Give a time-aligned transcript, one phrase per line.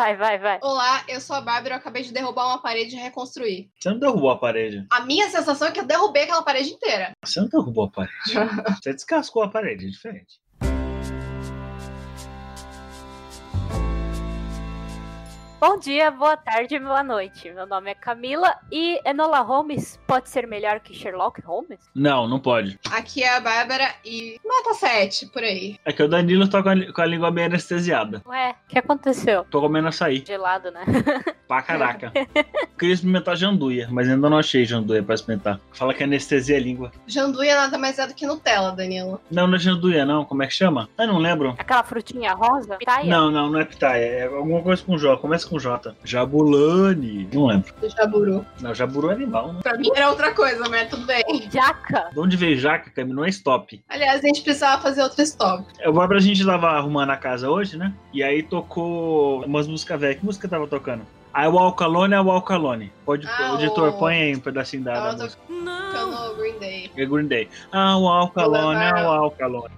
[0.00, 0.58] Vai, vai, vai.
[0.62, 3.70] Olá, eu sou a Bárbara, eu acabei de derrubar uma parede e reconstruir.
[3.78, 4.86] Você não derrubou a parede.
[4.90, 7.12] A minha sensação é que eu derrubei aquela parede inteira.
[7.22, 8.14] Você não derrubou a parede.
[8.82, 10.40] Você descascou a parede, é diferente.
[15.60, 17.52] Bom dia, boa tarde, boa noite.
[17.52, 21.78] Meu nome é Camila e Enola Holmes pode ser melhor que Sherlock Holmes?
[21.94, 22.80] Não, não pode.
[22.90, 25.76] Aqui é a Bárbara e nota 7, por aí.
[25.84, 28.22] É que o Danilo tá com a, com a língua meio anestesiada.
[28.26, 29.44] Ué, o que aconteceu?
[29.50, 30.24] Tô comendo açaí.
[30.26, 30.82] Gelado, né?
[31.46, 32.12] Pra caraca.
[32.78, 35.60] Queria experimentar janduia, mas ainda não achei janduia pra experimentar.
[35.72, 36.92] Fala que anestesia a língua.
[37.08, 39.20] Janduia nada mais é do que Nutella, Danilo.
[39.28, 40.24] Não, não é janduia, não.
[40.24, 40.88] Como é que chama?
[40.96, 41.56] Ah, não lembro.
[41.58, 42.76] Aquela frutinha rosa?
[42.76, 43.04] Pitaia?
[43.04, 44.04] Não, não, não é pitaia.
[44.04, 45.20] É alguma coisa com J.
[45.20, 45.94] Começa com J.
[46.04, 47.28] Jabulani.
[47.32, 47.74] Não lembro.
[47.96, 48.46] Jaburu.
[48.60, 49.60] Não, jaburu é animal, né?
[49.62, 51.22] Pra mim era outra coisa, mas tudo bem.
[51.52, 52.08] Jaca?
[52.12, 53.12] De onde veio jaca, Cami?
[53.12, 53.82] Não é stop.
[53.88, 55.64] Aliás, a gente precisava fazer outro stop.
[55.80, 57.92] Eu vou pra gente tava arrumando a casa hoje, né?
[58.12, 60.18] E aí tocou umas músicas velhas.
[60.20, 61.02] Que música tava tocando?
[61.36, 62.92] I Walk Alone, I Walk Alone.
[63.04, 65.40] Pode, Ah, o editor, o- põe aí um pedacinho da, da música.
[65.46, 66.90] tocando Green Day.
[66.96, 67.48] É Green Day.
[67.72, 69.70] I Walk Alone, I Walk Alone.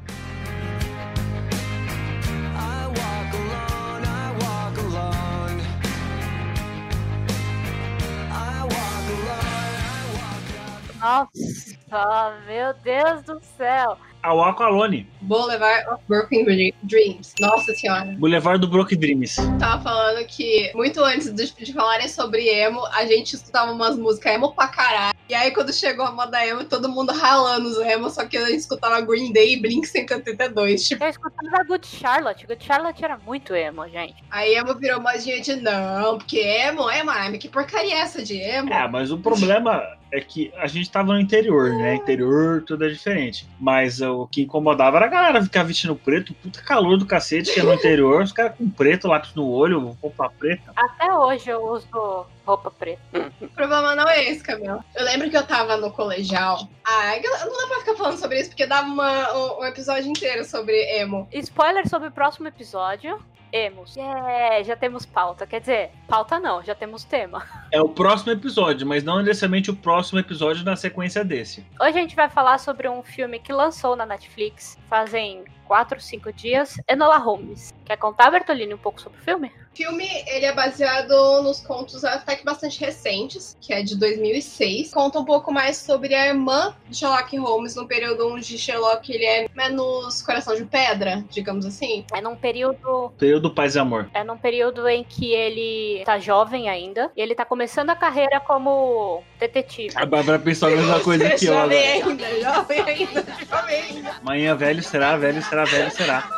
[11.03, 13.99] Nossa, meu Deus do céu.
[14.25, 15.05] I Walk Alone.
[15.23, 17.35] Boulevard of Broken Dre- Dreams.
[17.41, 18.05] Nossa senhora.
[18.21, 19.35] Boulevard do Broke Dreams.
[19.59, 24.35] Tava falando que muito antes de, de falarem sobre emo, a gente escutava umas músicas
[24.35, 25.13] emo pra caralho.
[25.29, 28.47] E aí quando chegou a moda emo, todo mundo ralando os emo, só que a
[28.47, 30.85] gente escutava Green Day e Blink 182.
[30.87, 32.47] Tipo, Eu escutava a Good Charlotte.
[32.47, 34.15] Good Charlotte era muito emo, gente.
[34.31, 38.37] aí emo virou modinha de não, porque emo, emo, ai, que porcaria é essa de
[38.41, 38.73] emo?
[38.73, 41.95] É, mas o problema é que a gente tava no interior, né?
[41.95, 43.49] Interior tudo é diferente.
[43.59, 47.61] Mas o que incomodava era a galera ficar vestindo preto, puta calor do cacete que
[47.61, 50.73] é no interior, os caras com preto, lápis no olho, roupa preta.
[50.77, 53.01] Até hoje eu uso roupa preta.
[53.41, 54.85] O problema não é esse, Camila.
[54.95, 56.69] Eu lembro que eu tava no colegial.
[56.85, 60.09] Ai, eu não dá pra ficar falando sobre isso, porque dava uma- um, um episódio
[60.11, 61.27] inteiro sobre emo.
[61.33, 63.19] Spoiler sobre o próximo episódio.
[63.53, 63.97] Emos.
[63.97, 65.47] É, já temos pauta.
[65.47, 67.45] Quer dizer, pauta não, já temos tema.
[67.71, 71.65] É o próximo episódio, mas não necessariamente o próximo episódio na sequência desse.
[71.79, 76.33] Hoje a gente vai falar sobre um filme que lançou na Netflix fazem 4, 5
[76.33, 76.75] dias.
[76.89, 77.73] Enola Holmes.
[77.85, 79.53] Quer contar, Bertolini, um pouco sobre o filme?
[79.73, 84.93] O filme ele é baseado nos contos até que bastante recentes, que é de 2006.
[84.93, 89.25] Conta um pouco mais sobre a irmã de Sherlock Holmes no período onde Sherlock ele
[89.25, 92.05] é menos coração de pedra, digamos assim.
[92.13, 94.11] É num período Período Paz e Amor.
[94.13, 97.11] É num período em que ele tá jovem ainda.
[97.17, 99.95] E ele tá começando a carreira como detetive.
[99.97, 104.11] A Bárbara pensou a mesma coisa que eu jovem ainda, jovem ainda, jovem ainda.
[104.21, 106.29] Amanhã velho será, velho será, velho será.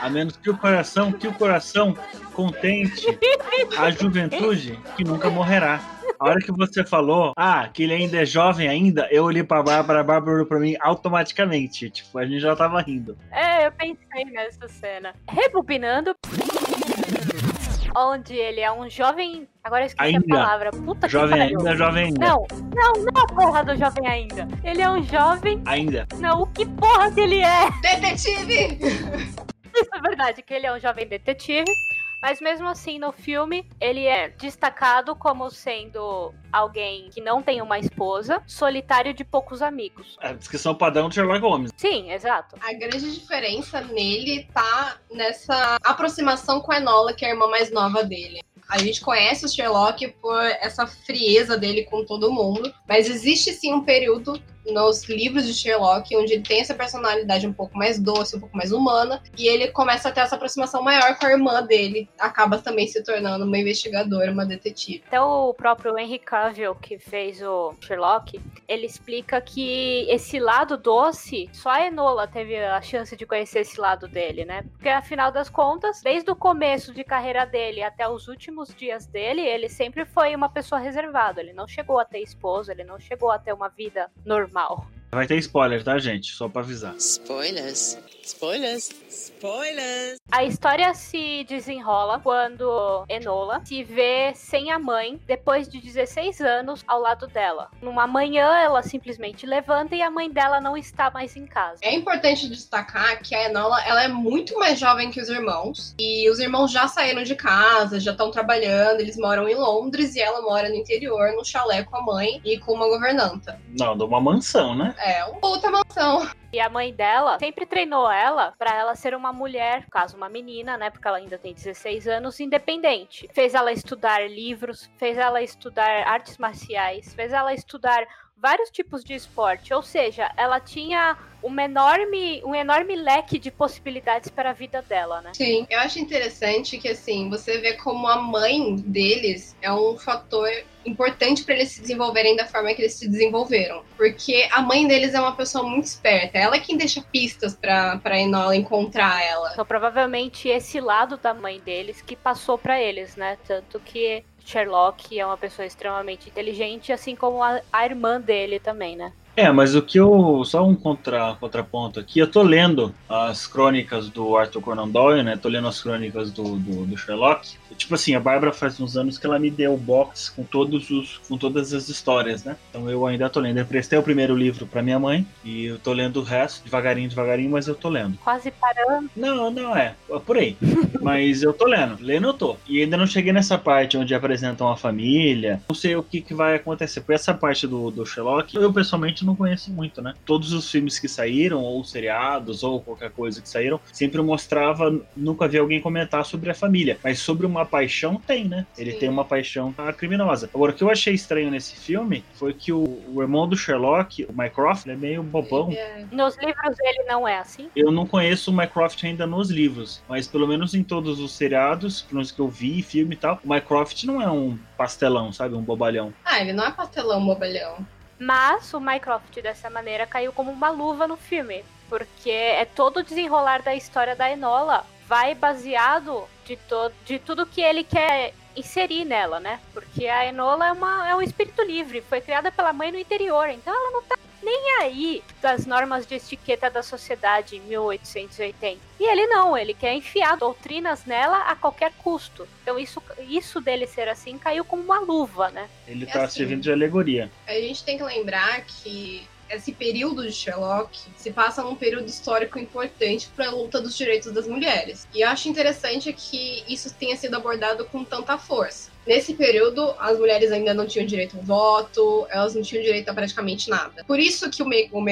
[0.00, 1.96] A menos que o coração, que o coração
[2.34, 3.06] contente
[3.76, 5.80] a juventude que nunca morrerá.
[6.20, 9.62] A hora que você falou, ah, que ele ainda é jovem ainda, eu olhei pra
[9.62, 11.88] Bárbara, a Bárbara olhou pra mim automaticamente.
[11.90, 13.16] Tipo, a gente já tava rindo.
[13.30, 15.14] É, eu pensei nessa cena.
[15.28, 16.16] Rebobinando.
[18.00, 19.48] Onde ele é um jovem.
[19.64, 20.34] Agora eu esqueci Ainda.
[20.34, 20.70] a palavra.
[20.70, 21.58] Puta que Jovem pariu.
[21.58, 22.26] ainda, jovem ainda.
[22.26, 24.46] Não, não, não a porra do jovem ainda.
[24.62, 25.60] Ele é um jovem.
[25.66, 26.06] Ainda.
[26.18, 27.68] Não, o que porra que ele é?
[27.82, 28.78] Detetive!
[29.74, 31.64] Isso é verdade, que ele é um jovem detetive.
[32.20, 37.78] Mas mesmo assim, no filme, ele é destacado como sendo alguém que não tem uma
[37.78, 40.16] esposa, solitário de poucos amigos.
[40.20, 41.70] A descrição padrão do Sherlock Holmes.
[41.76, 42.56] Sim, exato.
[42.60, 47.70] A grande diferença nele tá nessa aproximação com a Enola, que é a irmã mais
[47.70, 48.40] nova dele.
[48.68, 53.72] A gente conhece o Sherlock por essa frieza dele com todo mundo, mas existe sim
[53.72, 54.38] um período
[54.72, 58.56] nos livros de Sherlock onde ele tem essa personalidade um pouco mais doce, um pouco
[58.56, 62.58] mais humana, e ele começa a ter essa aproximação maior com a irmã dele, acaba
[62.58, 65.02] também se tornando uma investigadora, uma detetive.
[65.06, 71.48] Até o próprio Henry Cavill, que fez o Sherlock, ele explica que esse lado doce,
[71.52, 74.64] só a Enola teve a chance de conhecer esse lado dele, né?
[74.72, 79.40] Porque afinal das contas, desde o começo de carreira dele até os últimos dias dele,
[79.40, 81.40] ele sempre foi uma pessoa reservada.
[81.40, 84.57] Ele não chegou a ter esposa, ele não chegou a ter uma vida normal.
[85.10, 86.32] Vai ter spoiler, tá, gente?
[86.32, 86.94] Só pra avisar.
[86.96, 87.98] Spoilers.
[88.28, 88.90] Spoilers.
[89.08, 90.18] Spoilers.
[90.30, 96.84] A história se desenrola quando Enola se vê sem a mãe depois de 16 anos
[96.86, 97.70] ao lado dela.
[97.80, 101.80] Numa manhã, ela simplesmente levanta e a mãe dela não está mais em casa.
[101.82, 105.94] É importante destacar que a Enola ela é muito mais jovem que os irmãos.
[105.98, 110.20] E os irmãos já saíram de casa, já estão trabalhando, eles moram em Londres e
[110.20, 113.58] ela mora no interior, num chalé com a mãe e com uma governanta.
[113.78, 114.94] Não, de uma mansão, né?
[114.98, 116.28] É, uma puta mansão.
[116.50, 120.78] E a mãe dela sempre treinou ela pra ela ser uma mulher, caso uma menina,
[120.78, 120.88] né?
[120.88, 123.28] Porque ela ainda tem 16 anos, independente.
[123.34, 128.06] Fez ela estudar livros, fez ela estudar artes marciais, fez ela estudar
[128.40, 129.74] vários tipos de esporte.
[129.74, 135.20] Ou seja, ela tinha uma enorme, um enorme leque de possibilidades para a vida dela,
[135.20, 135.30] né?
[135.34, 140.48] Sim, eu acho interessante que assim, você vê como a mãe deles é um fator
[140.84, 143.84] importante para eles se desenvolverem da forma que eles se desenvolveram.
[143.96, 146.38] Porque a mãe deles é uma pessoa muito esperta.
[146.38, 149.50] Ela é quem deixa pistas pra, pra Enola encontrar ela.
[149.52, 153.36] Então, provavelmente esse lado da mãe deles que passou para eles, né?
[153.46, 158.96] Tanto que Sherlock é uma pessoa extremamente inteligente, assim como a, a irmã dele também,
[158.96, 159.12] né?
[159.38, 160.42] É, mas o que eu.
[160.44, 162.18] Só um contra, contraponto aqui.
[162.18, 165.38] Eu tô lendo as crônicas do Arthur Conan Doyle, né?
[165.40, 167.56] Tô lendo as crônicas do, do, do Sherlock.
[167.70, 170.42] E, tipo assim, a Bárbara faz uns anos que ela me deu o box com
[170.42, 172.56] todos os com todas as histórias, né?
[172.68, 173.58] Então eu ainda tô lendo.
[173.58, 177.08] Eu prestei o primeiro livro pra minha mãe e eu tô lendo o resto, devagarinho,
[177.08, 178.18] devagarinho, mas eu tô lendo.
[178.24, 179.08] Quase parando.
[179.14, 179.94] Não, não é.
[180.10, 180.56] É Por aí.
[181.00, 181.96] Mas eu tô lendo.
[182.00, 182.56] Lendo eu tô.
[182.68, 185.62] E ainda não cheguei nessa parte onde apresentam a família.
[185.68, 187.00] Não sei o que, que vai acontecer.
[187.00, 190.14] Porque essa parte do, do Sherlock, eu pessoalmente não conheço muito, né?
[190.24, 194.98] Todos os filmes que saíram, ou seriados, ou qualquer coisa que saíram, sempre mostrava.
[195.16, 196.98] Nunca vi alguém comentar sobre a família.
[197.02, 198.66] Mas sobre uma paixão, tem, né?
[198.76, 198.98] Ele Sim.
[198.98, 200.50] tem uma paixão criminosa.
[200.52, 204.24] Agora, o que eu achei estranho nesse filme foi que o, o irmão do Sherlock,
[204.24, 205.70] o Mycroft, ele é meio bobão.
[205.72, 207.68] É, Nos livros ele não é assim.
[207.76, 212.02] Eu não conheço o Mycroft ainda nos livros, mas pelo menos em todos os seriados,
[212.02, 215.54] pelo menos que eu vi, filme e tal, o Mycroft não é um pastelão, sabe?
[215.54, 216.12] Um bobalhão.
[216.24, 217.86] Ah, ele não é pastelão bobalhão.
[218.18, 221.64] Mas o Mycroft, dessa maneira, caiu como uma luva no filme.
[221.88, 226.58] Porque é todo o desenrolar da história da Enola vai baseado de,
[227.04, 229.60] de tudo que ele quer inserir nela, né?
[229.72, 233.48] Porque a Enola é, uma, é um espírito livre, foi criada pela mãe no interior,
[233.48, 233.87] então ela
[234.42, 238.78] nem aí das normas de etiqueta da sociedade em 1880.
[239.00, 242.46] E ele não, ele quer enfiar doutrinas nela a qualquer custo.
[242.62, 245.68] Então isso, isso dele ser assim caiu como uma luva, né?
[245.86, 246.38] Ele É tá assim.
[246.38, 247.30] servindo de alegoria.
[247.46, 252.58] A gente tem que lembrar que esse período de Sherlock se passa num período histórico
[252.58, 255.08] importante para a luta dos direitos das mulheres.
[255.14, 258.90] E eu acho interessante que isso tenha sido abordado com tanta força.
[259.08, 263.14] Nesse período, as mulheres ainda não tinham direito ao voto, elas não tinham direito a
[263.14, 264.04] praticamente nada.
[264.04, 265.02] Por isso que o, May o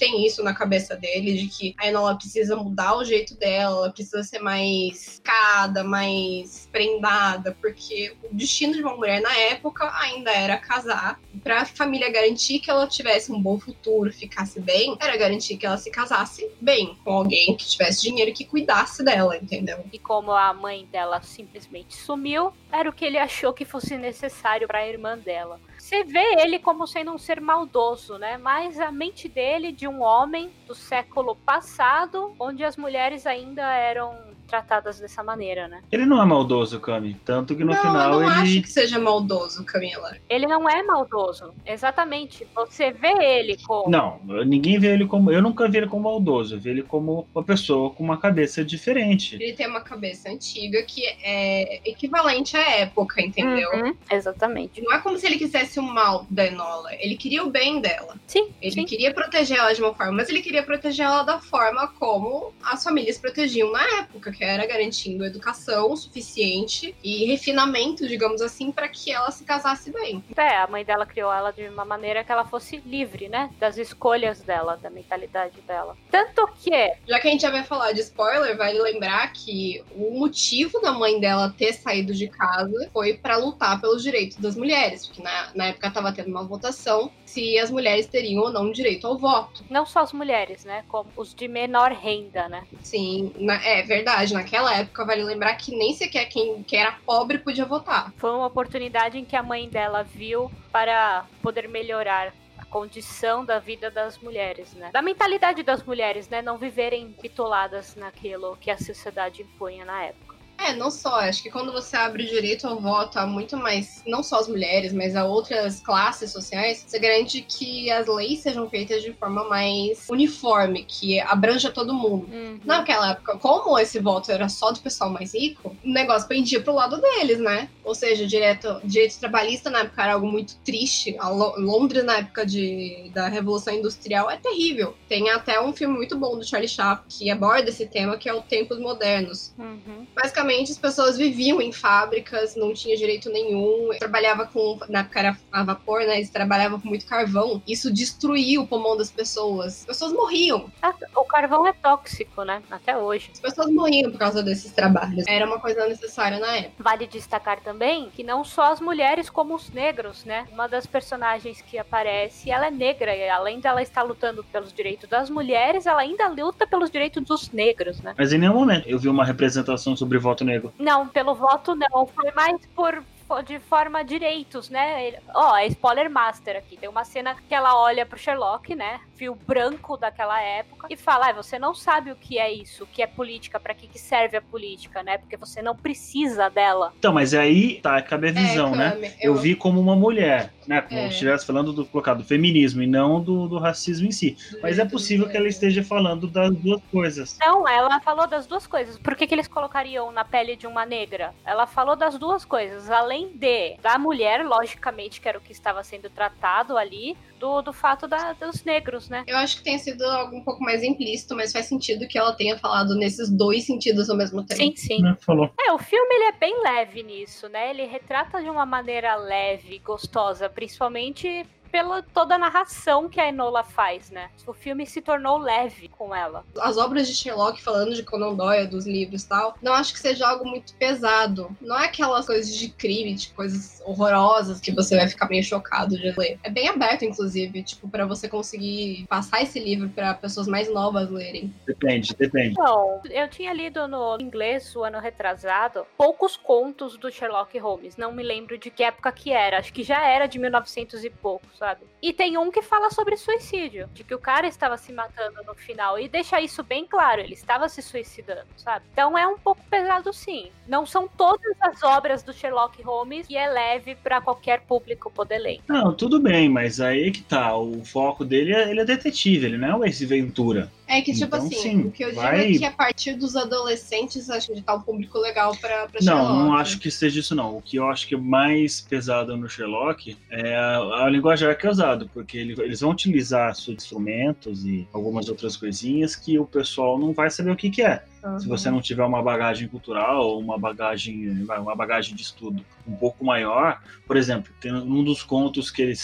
[0.00, 3.90] tem isso na cabeça dele, de que a Enola precisa mudar o jeito dela, ela
[3.92, 10.32] precisa ser mais cada, mais prendada, porque o destino de uma mulher na época ainda
[10.32, 11.20] era casar.
[11.44, 15.78] Pra família garantir que ela tivesse um bom futuro, ficasse bem, era garantir que ela
[15.78, 19.84] se casasse bem com alguém que tivesse dinheiro que cuidasse dela, entendeu?
[19.92, 24.66] E como a mãe dela simplesmente sumiu, era o que ele achou que fosse necessário
[24.66, 25.58] para a irmã dela.
[25.78, 28.36] Você vê ele como sendo um ser maldoso, né?
[28.36, 34.18] Mas a mente dele de um homem do século passado, onde as mulheres ainda eram
[34.46, 35.82] tratadas dessa maneira, né?
[35.90, 37.14] Ele não é maldoso, Kami.
[37.24, 38.40] Tanto que no não, final eu não ele.
[38.42, 40.16] acho que seja maldoso, Camila.
[40.28, 42.46] Ele não é maldoso, exatamente.
[42.54, 45.30] Você vê ele como Não, ninguém vê ele como.
[45.30, 46.54] Eu nunca vi ele como maldoso.
[46.54, 49.34] Eu vi ele como uma pessoa com uma cabeça diferente.
[49.36, 53.68] Ele tem uma cabeça antiga que é equivalente à época, entendeu?
[53.72, 54.80] Uhum, exatamente.
[54.82, 56.90] Não é como se ele quisesse o mal da Enola.
[56.98, 58.16] Ele queria o bem dela.
[58.26, 58.84] Sim, Ele sim.
[58.84, 62.82] queria proteger ela de uma forma, mas ele queria proteger ela da forma como as
[62.82, 69.10] famílias protegiam na época, que era garantindo educação suficiente e refinamento, digamos assim, para que
[69.10, 70.22] ela se casasse bem.
[70.36, 73.50] É, a mãe dela criou ela de uma maneira que ela fosse livre, né?
[73.58, 75.96] Das escolhas dela, da mentalidade dela.
[76.10, 76.70] Tanto que
[77.06, 80.92] Já que a gente já vai falar de spoiler, vale lembrar que o motivo da
[80.92, 85.50] mãe dela ter saído de casa foi para lutar pelos direitos das mulheres, porque na,
[85.54, 89.64] na época estava tendo uma votação se as mulheres teriam ou não direito ao voto.
[89.70, 90.84] não só as mulheres, né?
[90.88, 92.64] Como os de menor renda, né?
[92.82, 94.25] Sim, na- é verdade.
[94.32, 98.12] Naquela época, vale lembrar que nem sequer quem que era pobre podia votar.
[98.16, 103.58] Foi uma oportunidade em que a mãe dela viu para poder melhorar a condição da
[103.58, 104.90] vida das mulheres, né?
[104.92, 106.42] Da mentalidade das mulheres, né?
[106.42, 110.25] Não viverem bitoladas naquilo que a sociedade impunha na época.
[110.58, 111.20] É, não só.
[111.20, 114.48] Acho que quando você abre o direito ao voto a muito mais, não só as
[114.48, 119.48] mulheres, mas a outras classes sociais, você garante que as leis sejam feitas de forma
[119.48, 122.28] mais uniforme, que abranja todo mundo.
[122.32, 122.60] Uhum.
[122.64, 126.74] Naquela época, como esse voto era só do pessoal mais rico, o negócio pendia pro
[126.74, 127.68] lado deles, né?
[127.84, 128.80] Ou seja, o direito,
[129.20, 131.14] trabalhista na época era algo muito triste.
[131.18, 134.96] A Lo- Londres, na época de, da Revolução Industrial, é terrível.
[135.08, 138.34] Tem até um filme muito bom do Charlie Chaplin que aborda esse tema, que é
[138.34, 139.54] o Tempos Modernos.
[139.58, 140.06] Uhum.
[140.14, 145.18] Basicamente, antigamente as pessoas viviam em fábricas, não tinha direito nenhum, trabalhava com, na época
[145.18, 149.80] era a vapor, né, eles trabalhavam com muito carvão, isso destruía o pulmão das pessoas.
[149.80, 150.70] As pessoas morriam,
[151.14, 152.62] O carvão é tóxico, né?
[152.70, 153.30] Até hoje.
[153.32, 155.24] as pessoas morriam por causa desses trabalhos.
[155.26, 156.82] Era uma coisa necessária na época.
[156.82, 160.46] Vale destacar também que não só as mulheres, como os negros, né?
[160.52, 165.08] Uma das personagens que aparece, ela é negra, e além dela estar lutando pelos direitos
[165.08, 168.14] das mulheres, ela ainda luta pelos direitos dos negros, né?
[168.16, 170.72] Mas em nenhum momento eu vi uma representação sobre voto negro.
[170.78, 173.02] Não, pelo voto não, foi mais por
[173.44, 175.14] de forma direitos, né?
[175.34, 176.76] Ó, é spoiler master aqui.
[176.76, 179.00] Tem uma cena que ela olha pro Sherlock, né?
[179.16, 182.86] Fio branco daquela época e fala: ah, "Você não sabe o que é isso, o
[182.86, 185.18] que é política, pra que que serve a política, né?
[185.18, 186.92] Porque você não precisa dela".
[186.98, 188.90] Então, mas aí tá, cabe a visão, É, né?
[188.90, 190.80] Cami, Eu vi como uma mulher, né?
[190.82, 191.06] Como É.
[191.08, 194.36] se estivesse falando do colocado do feminismo e não do, do racismo em si.
[194.62, 197.36] Mas é possível que ela esteja falando das duas coisas.
[197.40, 198.98] Não, ela falou das duas coisas.
[198.98, 201.32] Por que, que eles colocariam na pele de uma negra?
[201.44, 202.90] Ela falou das duas coisas.
[202.90, 207.72] Além de da mulher, logicamente, que era o que estava sendo tratado ali, do, do
[207.72, 209.24] fato da- dos negros, né?
[209.26, 212.32] Eu acho que tenha sido algo um pouco mais implícito, mas faz sentido que ela
[212.34, 214.60] tenha falado nesses dois sentidos ao mesmo tempo.
[214.60, 215.02] Sim, sim.
[215.02, 215.16] Né?
[215.20, 215.50] Falou.
[215.66, 217.70] É, o filme ele é bem leve nisso, né?
[217.70, 221.46] Ele retrata de uma maneira leve, gostosa, principalmente
[221.76, 224.30] pela toda a narração que a Enola faz, né?
[224.46, 226.42] O filme se tornou leve com ela.
[226.58, 230.00] As obras de Sherlock, falando de Conan Doyle, dos livros e tal, não acho que
[230.00, 231.54] seja algo muito pesado.
[231.60, 235.98] Não é aquelas coisas de crime, de coisas horrorosas que você vai ficar meio chocado
[235.98, 236.38] de ler.
[236.42, 241.10] É bem aberto, inclusive, tipo, pra você conseguir passar esse livro pra pessoas mais novas
[241.10, 241.54] lerem.
[241.66, 242.52] Depende, depende.
[242.52, 247.98] Então, eu tinha lido no inglês o ano retrasado poucos contos do Sherlock Holmes.
[247.98, 249.58] Não me lembro de que época que era.
[249.58, 251.80] Acho que já era de 1900 e pouco, sabe?
[252.00, 255.54] E tem um que fala sobre suicídio, de que o cara estava se matando no
[255.54, 258.84] final e deixa isso bem claro, ele estava se suicidando, sabe?
[258.92, 260.50] Então é um pouco pesado sim.
[260.68, 265.38] Não são todas as obras do Sherlock Holmes que é leve pra qualquer público poder
[265.38, 265.60] ler.
[265.66, 267.56] Não, tudo bem, mas aí que tá.
[267.56, 270.70] O foco dele é ele é detetive, ele não é o Ace Ventura.
[270.88, 273.14] É que, tipo Então, assim, sim, o que eu digo vai- é que a partir
[273.14, 276.32] dos adolescentes, acho que tá um público legal pra, pra Não, Sherlock.
[276.38, 277.56] não acho que seja isso não.
[277.56, 281.66] O que eu acho que é mais pesado no Sherlock é a, a linguagem que
[281.66, 286.46] é usado, porque ele- eles vão utilizar seus instrumentos e algumas outras coisinhas que o
[286.46, 288.04] pessoal não vai saber o que, que é.
[288.26, 288.38] Uhum.
[288.40, 291.28] Se você não tiver uma bagagem cultural, uma bagagem,
[291.58, 295.94] uma bagagem de estudo um pouco maior, por exemplo, tem um dos contos que ele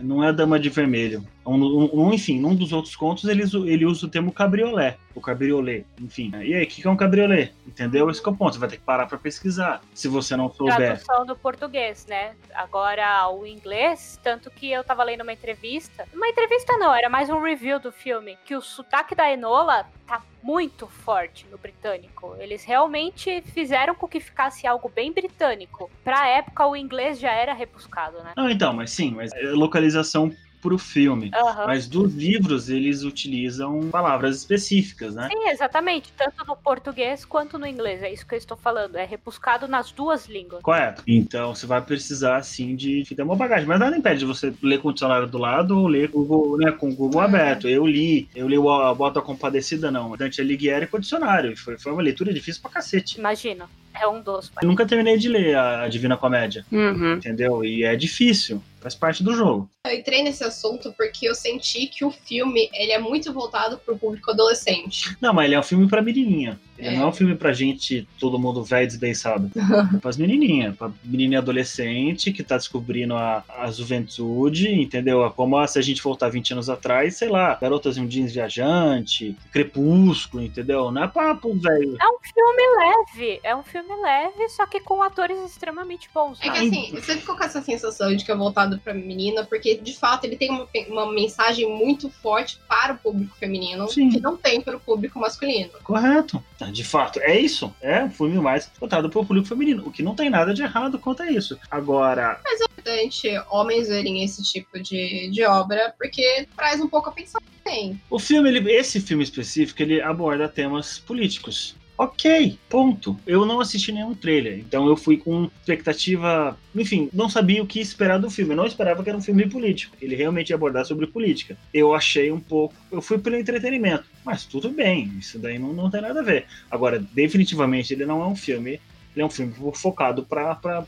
[0.00, 3.42] não é a Dama de Vermelho, um, um- um- enfim, num dos outros contos ele,
[3.70, 6.32] ele usa o termo cabriolé, o cabriolé, enfim.
[6.42, 7.52] E aí, o que é um cabriolé?
[7.66, 8.08] Entendeu?
[8.10, 8.54] Esse é o ponto.
[8.54, 10.76] Você vai ter que parar para pesquisar, se você não souber.
[10.76, 12.34] tradução do português, né?
[12.54, 16.04] Agora o inglês, tanto que eu tava lendo uma entrevista.
[16.14, 18.36] Uma entrevista não, era mais um review do filme.
[18.44, 22.36] Que o sotaque da Enola tá muito forte no britânico.
[22.38, 25.90] Eles realmente fizeram com que ficasse algo bem britânico.
[26.02, 28.32] Pra época, o inglês já era repuscado, né?
[28.36, 29.52] Não, então, mas sim, mas é
[30.62, 31.30] localização pro filme.
[31.34, 31.66] Aham.
[31.66, 35.28] Mas dos livros, eles utilizam palavras específicas, né?
[35.30, 36.12] Sim, exatamente.
[36.16, 38.02] Tanto no português quanto no inglês.
[38.02, 38.96] É isso que eu estou falando.
[38.96, 40.62] É repuscado nas duas línguas.
[40.62, 41.02] Correto.
[41.06, 43.66] Então você vai precisar, assim, de, ter uma bagagem.
[43.66, 46.24] Mas nada impede de você ler com o dicionário do lado ou ler com o
[46.24, 47.24] Google, né, com o Google É.
[47.24, 47.68] aberto.
[47.68, 50.16] Eu li, eu li o A Bota Compadecida, não.
[50.16, 51.56] Dante Alighieri com o dicionário.
[51.56, 53.18] Foi, foi uma leitura difícil pra cacete.
[53.18, 53.68] Imagina.
[54.00, 54.50] É um dos.
[54.62, 57.14] Eu nunca terminei de ler a, a Divina Comédia, Uhum.
[57.14, 57.62] entendeu?
[57.62, 58.62] E é difícil.
[58.80, 59.68] Faz parte do jogo.
[59.84, 63.98] Eu entrei nesse assunto porque eu senti que o filme ele é muito voltado pro
[63.98, 65.16] público adolescente.
[65.20, 66.56] Não, mas ele é um filme pra menininha.
[66.78, 66.98] Ele É.
[66.98, 69.50] não é um filme pra gente, todo mundo velho desbeiçado.
[69.56, 75.28] É pras menininhas, pra menina adolescente que tá descobrindo a, a juventude, entendeu?
[75.34, 78.32] Como ah, se a gente voltar 20 anos atrás, sei lá, garotas em um jeans
[78.32, 80.92] viajante, crepúsculo, entendeu?
[80.92, 81.96] Não é papo, velho.
[82.00, 83.40] É um filme leve.
[83.42, 86.38] É um filme leve, só que com atores extremamente bons.
[86.40, 86.68] É que sabe?
[86.68, 90.24] assim, você ficou com essa sensação de que é voltado pra menina, porque de fato
[90.24, 94.10] ele tem uma, uma mensagem muito forte para o público feminino, Sim.
[94.10, 95.70] que não tem para o público masculino.
[95.82, 96.42] Correto.
[96.72, 97.74] De fato, é isso.
[97.80, 100.98] É um filme mais voltado pro público feminino, o que não tem nada de errado
[100.98, 101.58] quanto a isso.
[101.70, 107.12] Agora, É importante homens verem esse tipo de, de obra, porque traz um pouco a
[107.12, 108.00] pensar também.
[108.10, 111.74] O filme, ele- esse filme específico, ele aborda temas políticos.
[112.02, 113.16] Ok, ponto.
[113.24, 116.58] Eu não assisti nenhum trailer, então eu fui com expectativa.
[116.74, 118.52] Enfim, não sabia o que esperar do filme.
[118.52, 119.96] Eu não esperava que era um filme político.
[120.02, 121.56] Ele realmente ia abordar sobre política.
[121.72, 122.74] Eu achei um pouco.
[122.90, 124.04] Eu fui pelo entretenimento.
[124.24, 126.46] Mas tudo bem, isso daí não, não tem nada a ver.
[126.68, 128.80] Agora, definitivamente, ele não é um filme.
[129.14, 130.84] Ele é um filme focado para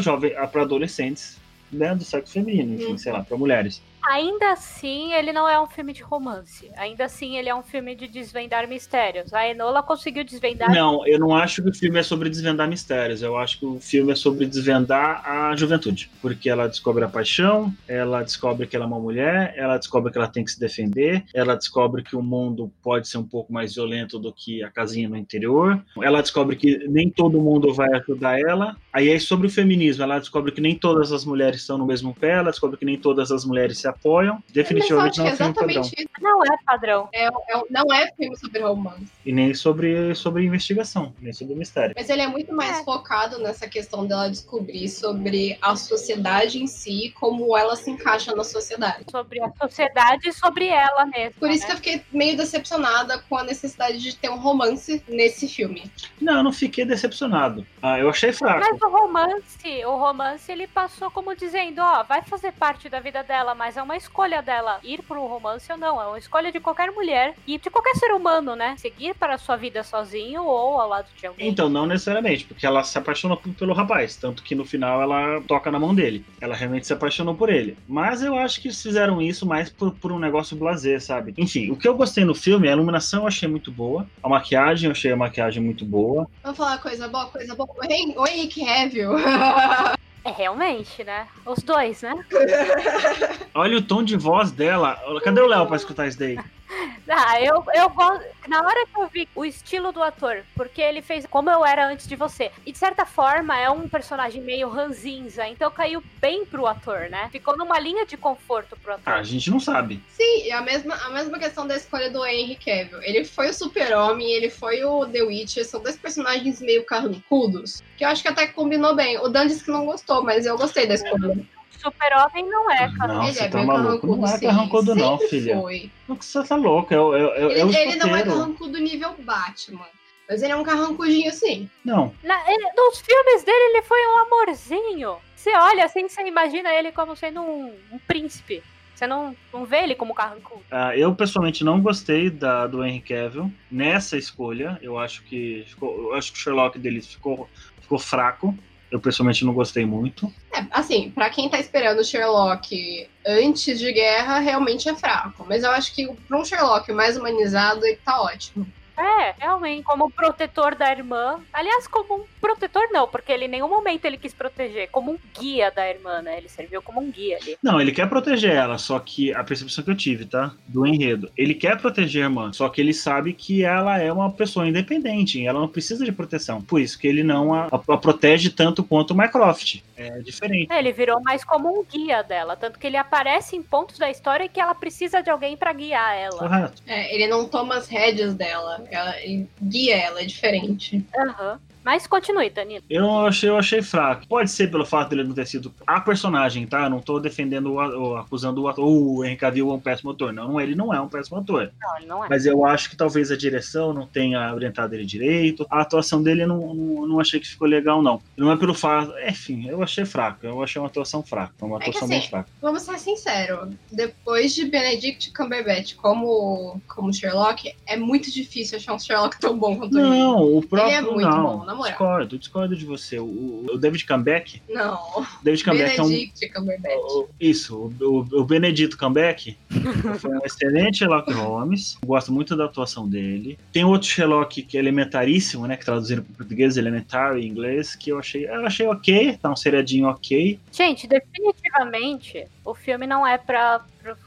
[0.00, 1.38] jovens, para adolescentes
[1.72, 2.98] né, do sexo feminino, enfim, Uhum.
[2.98, 3.80] sei lá, para mulheres.
[4.02, 6.70] Ainda assim, ele não é um filme de romance.
[6.76, 9.32] Ainda assim, ele é um filme de desvendar mistérios.
[9.34, 10.70] A Enola conseguiu desvendar.
[10.70, 13.22] Não, eu não acho que o filme é sobre desvendar mistérios.
[13.22, 16.10] Eu acho que o filme é sobre desvendar a juventude.
[16.22, 20.18] Porque ela descobre a paixão, ela descobre que ela é uma mulher, ela descobre que
[20.18, 23.74] ela tem que se defender, ela descobre que o mundo pode ser um pouco mais
[23.74, 28.38] violento do que a casinha no interior, ela descobre que nem todo mundo vai ajudar
[28.40, 28.76] ela.
[28.92, 32.14] Aí é sobre o feminismo, ela descobre que nem todas as mulheres estão no mesmo
[32.14, 34.42] pé, ela descobre que nem todas as mulheres se apoiam.
[34.52, 35.70] Definitivamente não é um Mas filme é padrão.
[35.80, 36.08] exatamente isso.
[36.20, 37.08] Não é padrão.
[37.12, 39.06] É, é- não é filme sobre romance.
[39.24, 41.94] E nem sobre, sobre investigação, nem sobre mistério.
[41.96, 42.84] Mas ele é muito mais É.
[42.84, 48.44] focado nessa questão dela descobrir sobre a sociedade em si, como ela se encaixa na
[48.44, 49.04] sociedade.
[49.10, 51.34] Sobre a sociedade e sobre ela mesma.
[51.38, 51.66] Por isso né?
[51.66, 55.90] que eu fiquei meio decepcionada com a necessidade de ter um romance nesse filme.
[56.20, 57.66] Não, eu não fiquei decepcionado.
[57.82, 58.60] Ah, eu achei fraco.
[58.60, 63.22] Mas o romance, o romance ele passou como dizendo, ó, vai fazer parte da vida
[63.22, 66.00] dela, mas é uma escolha dela ir pro romance ou não.
[66.00, 68.74] É uma escolha de qualquer mulher e de qualquer ser humano, né?
[68.78, 71.48] Seguir para a sua vida sozinho ou ao lado de alguém.
[71.48, 75.40] Então, não necessariamente, porque ela se apaixonou p- pelo rapaz, tanto que no final ela
[75.46, 76.24] toca na mão dele.
[76.40, 77.76] Ela realmente se apaixonou por ele.
[77.88, 81.34] Mas eu acho que eles fizeram isso mais por, por um negócio blazer, sabe?
[81.38, 84.86] Enfim, o que eu gostei no filme, a iluminação eu achei muito boa, a maquiagem
[84.86, 86.28] eu achei a maquiagem muito boa.
[86.42, 87.68] Vamos falar coisa boa, coisa boa.
[88.16, 89.12] O Henrique Cavill.
[90.28, 91.26] É realmente, né?
[91.46, 92.14] Os dois, né?
[93.54, 95.00] Olha o tom de voz dela.
[95.24, 96.38] Cadê o Léo pra escutar isso daí?
[97.10, 98.24] Ah, eu, eu gosto.
[98.46, 101.86] Na hora que eu vi o estilo do ator, porque ele fez como eu era
[101.86, 102.50] antes de você.
[102.66, 107.28] E de certa forma é um personagem meio ranzinza, então caiu bem pro ator, né?
[107.32, 109.12] Ficou numa linha de conforto pro ator.
[109.12, 110.02] Ah, a gente não sabe.
[110.10, 113.02] Sim, e a mesma, a mesma questão da escolha do Henry Cavill.
[113.02, 118.04] Ele foi o super-homem, ele foi o The Witcher, são dois personagens meio carrancudos, que
[118.04, 119.18] eu acho que até combinou bem.
[119.18, 121.46] O Dan disse que não gostou, mas eu gostei da escolha.
[121.76, 123.12] Super-homem não é, cara.
[123.14, 123.84] Não, ele você é tá maluco.
[123.84, 124.46] carrancudo, Não é sim.
[124.46, 125.60] carrancudo, não, Sempre filha.
[125.60, 125.90] Foi.
[126.08, 126.92] Você tá louco?
[126.92, 129.86] É, é, é, Ele, ele não é carrancudo nível Batman,
[130.28, 131.70] mas ele é um carrancudinho sim.
[131.84, 135.16] Não, Na- ele- nos filmes dele, ele foi um amorzinho.
[135.36, 138.62] Você olha assim, você imagina ele como sendo um, um príncipe.
[138.94, 140.60] Você não, não vê ele como carrancudo.
[140.72, 144.76] Ah, eu pessoalmente não gostei da, do Henry Cavill nessa escolha.
[144.82, 147.48] Eu acho que ficou, eu acho que o Sherlock deles ficou,
[147.80, 148.52] ficou fraco.
[148.90, 150.32] Eu pessoalmente não gostei muito.
[150.54, 155.44] É, assim, pra quem tá esperando o Sherlock antes de guerra, realmente é fraco.
[155.46, 158.66] Mas eu acho que pra um Sherlock mais humanizado, ele tá ótimo.
[158.98, 159.84] É, realmente.
[159.84, 161.40] Como protetor da irmã.
[161.52, 164.88] Aliás, como um protetor não, porque ele em nenhum momento ele quis proteger.
[164.90, 166.38] Como um guia da irmã, né?
[166.38, 167.56] Ele serviu como um guia ali.
[167.62, 170.52] Não, ele quer proteger ela, só que a percepção que eu tive, tá?
[170.66, 171.30] Do enredo.
[171.36, 175.44] Ele quer proteger a irmã, só que ele sabe que ela é uma pessoa independente,
[175.46, 176.60] ela não precisa de proteção.
[176.62, 179.80] Por isso que ele não a, a- a protege tanto quanto o Mycroft.
[179.96, 180.72] É diferente.
[180.72, 182.56] É, ele virou mais como um guia dela.
[182.56, 186.16] Tanto que ele aparece em pontos da história que ela precisa de alguém pra guiar
[186.16, 186.38] ela.
[186.38, 186.82] Correto.
[186.86, 191.04] É, ele não toma as rédeas dela, ela, ele guia ela, é diferente.
[191.16, 191.58] Aham.
[191.84, 192.84] Mas continue, Danilo.
[192.90, 194.26] Eu achei, eu achei fraco.
[194.26, 196.84] Pode ser pelo fato dele não ter sido a personagem, tá?
[196.84, 198.84] Eu não tô defendendo o, a- o- acusando o ator.
[198.86, 200.32] O Henry Cavill é um péssimo ator.
[200.32, 201.70] Não, ele não é um péssimo ator.
[201.80, 202.28] Não, ele não é.
[202.28, 205.66] Mas eu acho que talvez a direção não tenha orientado ele direito.
[205.70, 208.20] A atuação dele eu não, não, não achei que ficou legal, não.
[208.36, 209.12] Não é pelo fato.
[209.26, 210.44] Enfim, eu achei fraco.
[210.46, 211.52] Eu achei uma atuação fraca.
[211.62, 212.48] Uma É que atuação assim, bem fraca.
[212.60, 218.98] Vamos ser sinceros, depois de Benedict Cumberbatch como, como Sherlock, é muito difícil achar um
[218.98, 220.08] Sherlock tão bom quanto ele.
[220.08, 220.92] Não, o próprio.
[220.94, 221.42] é muito não.
[221.58, 221.90] bom, na moral.
[221.90, 223.18] discordo, discordo de você.
[223.18, 224.60] O, o David Comeback.
[224.68, 224.98] Não,
[225.42, 226.08] David Comeback é um.
[226.08, 226.94] Benedict Cumberbatch.
[226.96, 229.56] o- Isso, o, o, o Benedito Comeback
[230.20, 231.96] foi um excelente Sherlock Holmes.
[232.04, 233.58] Gosto muito da atuação dele.
[233.72, 235.76] Tem outro Sherlock que é elementaríssimo, né?
[235.76, 239.56] Que traduziram para português, elementary em inglês, que eu achei, eu achei ok, tá um
[239.56, 240.58] seriadinho ok.
[240.72, 243.84] Gente, definitivamente, o filme não é pra,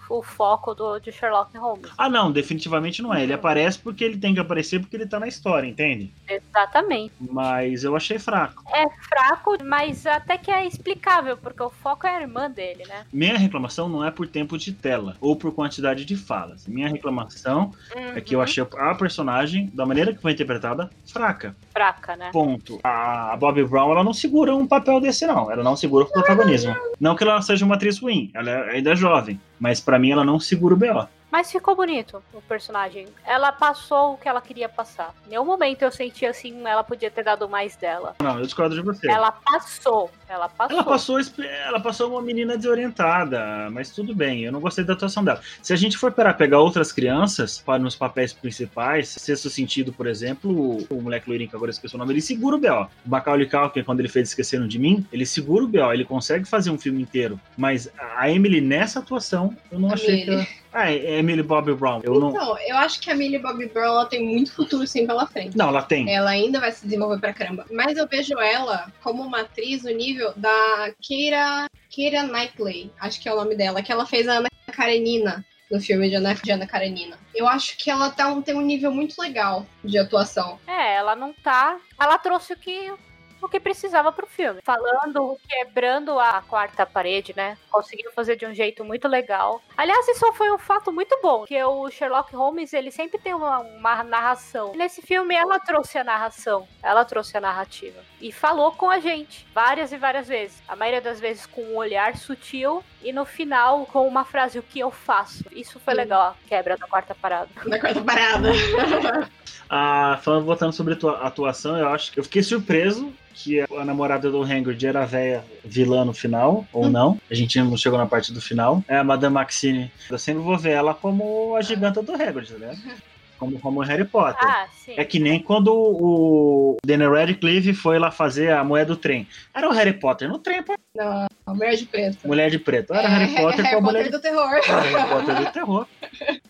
[0.10, 1.92] o foco do, de Sherlock Holmes.
[1.98, 3.24] Ah, não, definitivamente não é.
[3.24, 6.12] Ele aparece porque ele tem que aparecer porque ele tá na história, entende?
[6.30, 7.14] Exatamente.
[7.20, 8.64] Mas eu achei fraco.
[8.74, 13.06] É fraco, mas até que é explicável, porque o foco é a irmã dele, né?
[13.12, 16.68] Minha reclamação não é por tempo de tela ou por quantidade de falas.
[16.68, 18.44] Minha reclamação é que eu Uhum.
[18.44, 21.56] achei a personagem, da maneira que foi interpretada, fraca.
[21.72, 22.30] Fraca, né?
[22.32, 22.80] Ponto.
[22.84, 25.52] A Bobby Brown, ela não segura um papel desse, não.
[25.52, 26.76] Ela não segura o protagonismo.
[27.00, 29.40] Não que ela seja uma atriz ruim, ela é- ainda é jovem.
[29.62, 31.08] Mas pra mim, ela não segura o B.O.
[31.32, 33.08] Mas ficou bonito o personagem.
[33.24, 35.14] Ela passou o que ela queria passar.
[35.28, 38.16] Em nenhum momento eu senti assim, ela podia ter dado mais dela.
[38.20, 39.10] Não, eu discordo de você.
[39.10, 40.10] Ela passou.
[40.32, 40.78] Ela passou.
[40.78, 45.26] Ela passou, ela passou uma menina desorientada, mas tudo bem, eu não gostei da atuação
[45.26, 45.42] dela.
[45.62, 50.08] Se a gente for para pegar outras crianças para nos papéis principais, sexto sentido, por
[50.08, 52.84] exemplo, o, o moleque loirinho que agora eu esqueci o nome, ele segura o B.O.
[53.06, 56.46] O Macaulay Culkin, quando ele fez Esqueceram de Mim, ele segura o B.O., ele consegue
[56.46, 57.38] fazer um filme inteiro.
[57.58, 60.48] Mas a Emily, nessa atuação, eu não achei que Emily.
[60.48, 60.62] ela...
[60.74, 62.00] Ah, é Emily Bobby Brown.
[62.04, 62.30] Eu não...
[62.30, 65.58] Então, eu acho que a Millie Bobby Brown ela tem muito futuro sim pela frente.
[65.58, 66.10] Não, ela tem.
[66.10, 67.66] Ela ainda vai se desenvolver pra caramba.
[67.72, 73.28] Mas eu vejo ela como uma atriz no nível da Keira, Keira Knightley, acho que
[73.30, 76.52] é o nome dela, que ela fez a Ana Karenina no filme de Ana, de
[76.52, 77.18] Ana Karenina.
[77.34, 80.60] Eu acho que ela tá um- tem um nível muito legal de atuação.
[80.68, 81.80] É, ela não tá.
[82.00, 82.92] Ela trouxe o que.
[83.42, 84.62] O que precisava pro filme.
[84.64, 87.58] Falando, quebrando a quarta parede, né?
[87.70, 89.62] Conseguiu fazer de um jeito muito legal.
[89.76, 91.46] Aliás, isso foi um fato muito bom.
[91.46, 94.74] Que o Sherlock Holmes, ele sempre tem uma, uma narração.
[94.76, 96.68] Nesse filme, ela trouxe a narração.
[96.84, 98.00] Ela trouxe a narrativa.
[98.20, 99.48] E falou com a gente.
[99.54, 100.62] Várias e várias vezes.
[100.68, 102.84] A maioria das vezes com um olhar sutil.
[103.04, 105.44] E no final, com uma frase, o que eu faço.
[105.52, 106.00] Isso foi Sim.
[106.02, 107.50] legal, a quebra da quarta parada.
[107.66, 108.52] Na quarta parada.
[109.74, 113.86] Ah, falando, voltando sobre a tua atuação, eu acho que eu fiquei surpreso que a
[113.86, 117.18] namorada do Hagrid era a véia vilã no final, ou não.
[117.30, 118.84] A gente não chegou na parte do final.
[118.86, 119.90] É a Madame Maxine.
[120.10, 122.78] Eu sempre vou ver ela como a giganta do Hagrid, né?
[123.38, 124.48] Como, como Harry Potter.
[124.48, 124.94] Ah, sim.
[124.98, 129.28] É que nem quando o Daniel Radcliffe foi lá fazer a moeda do trem.
[129.54, 130.76] Era o Harry Potter no trem, pô.
[130.94, 132.18] Não, a Mulher de Preto.
[132.28, 132.94] Mulher de preto.
[132.94, 134.62] Era É, Harry Potter Harry com a mulher Potter de do terror.
[134.64, 135.88] Harry Potter do terror.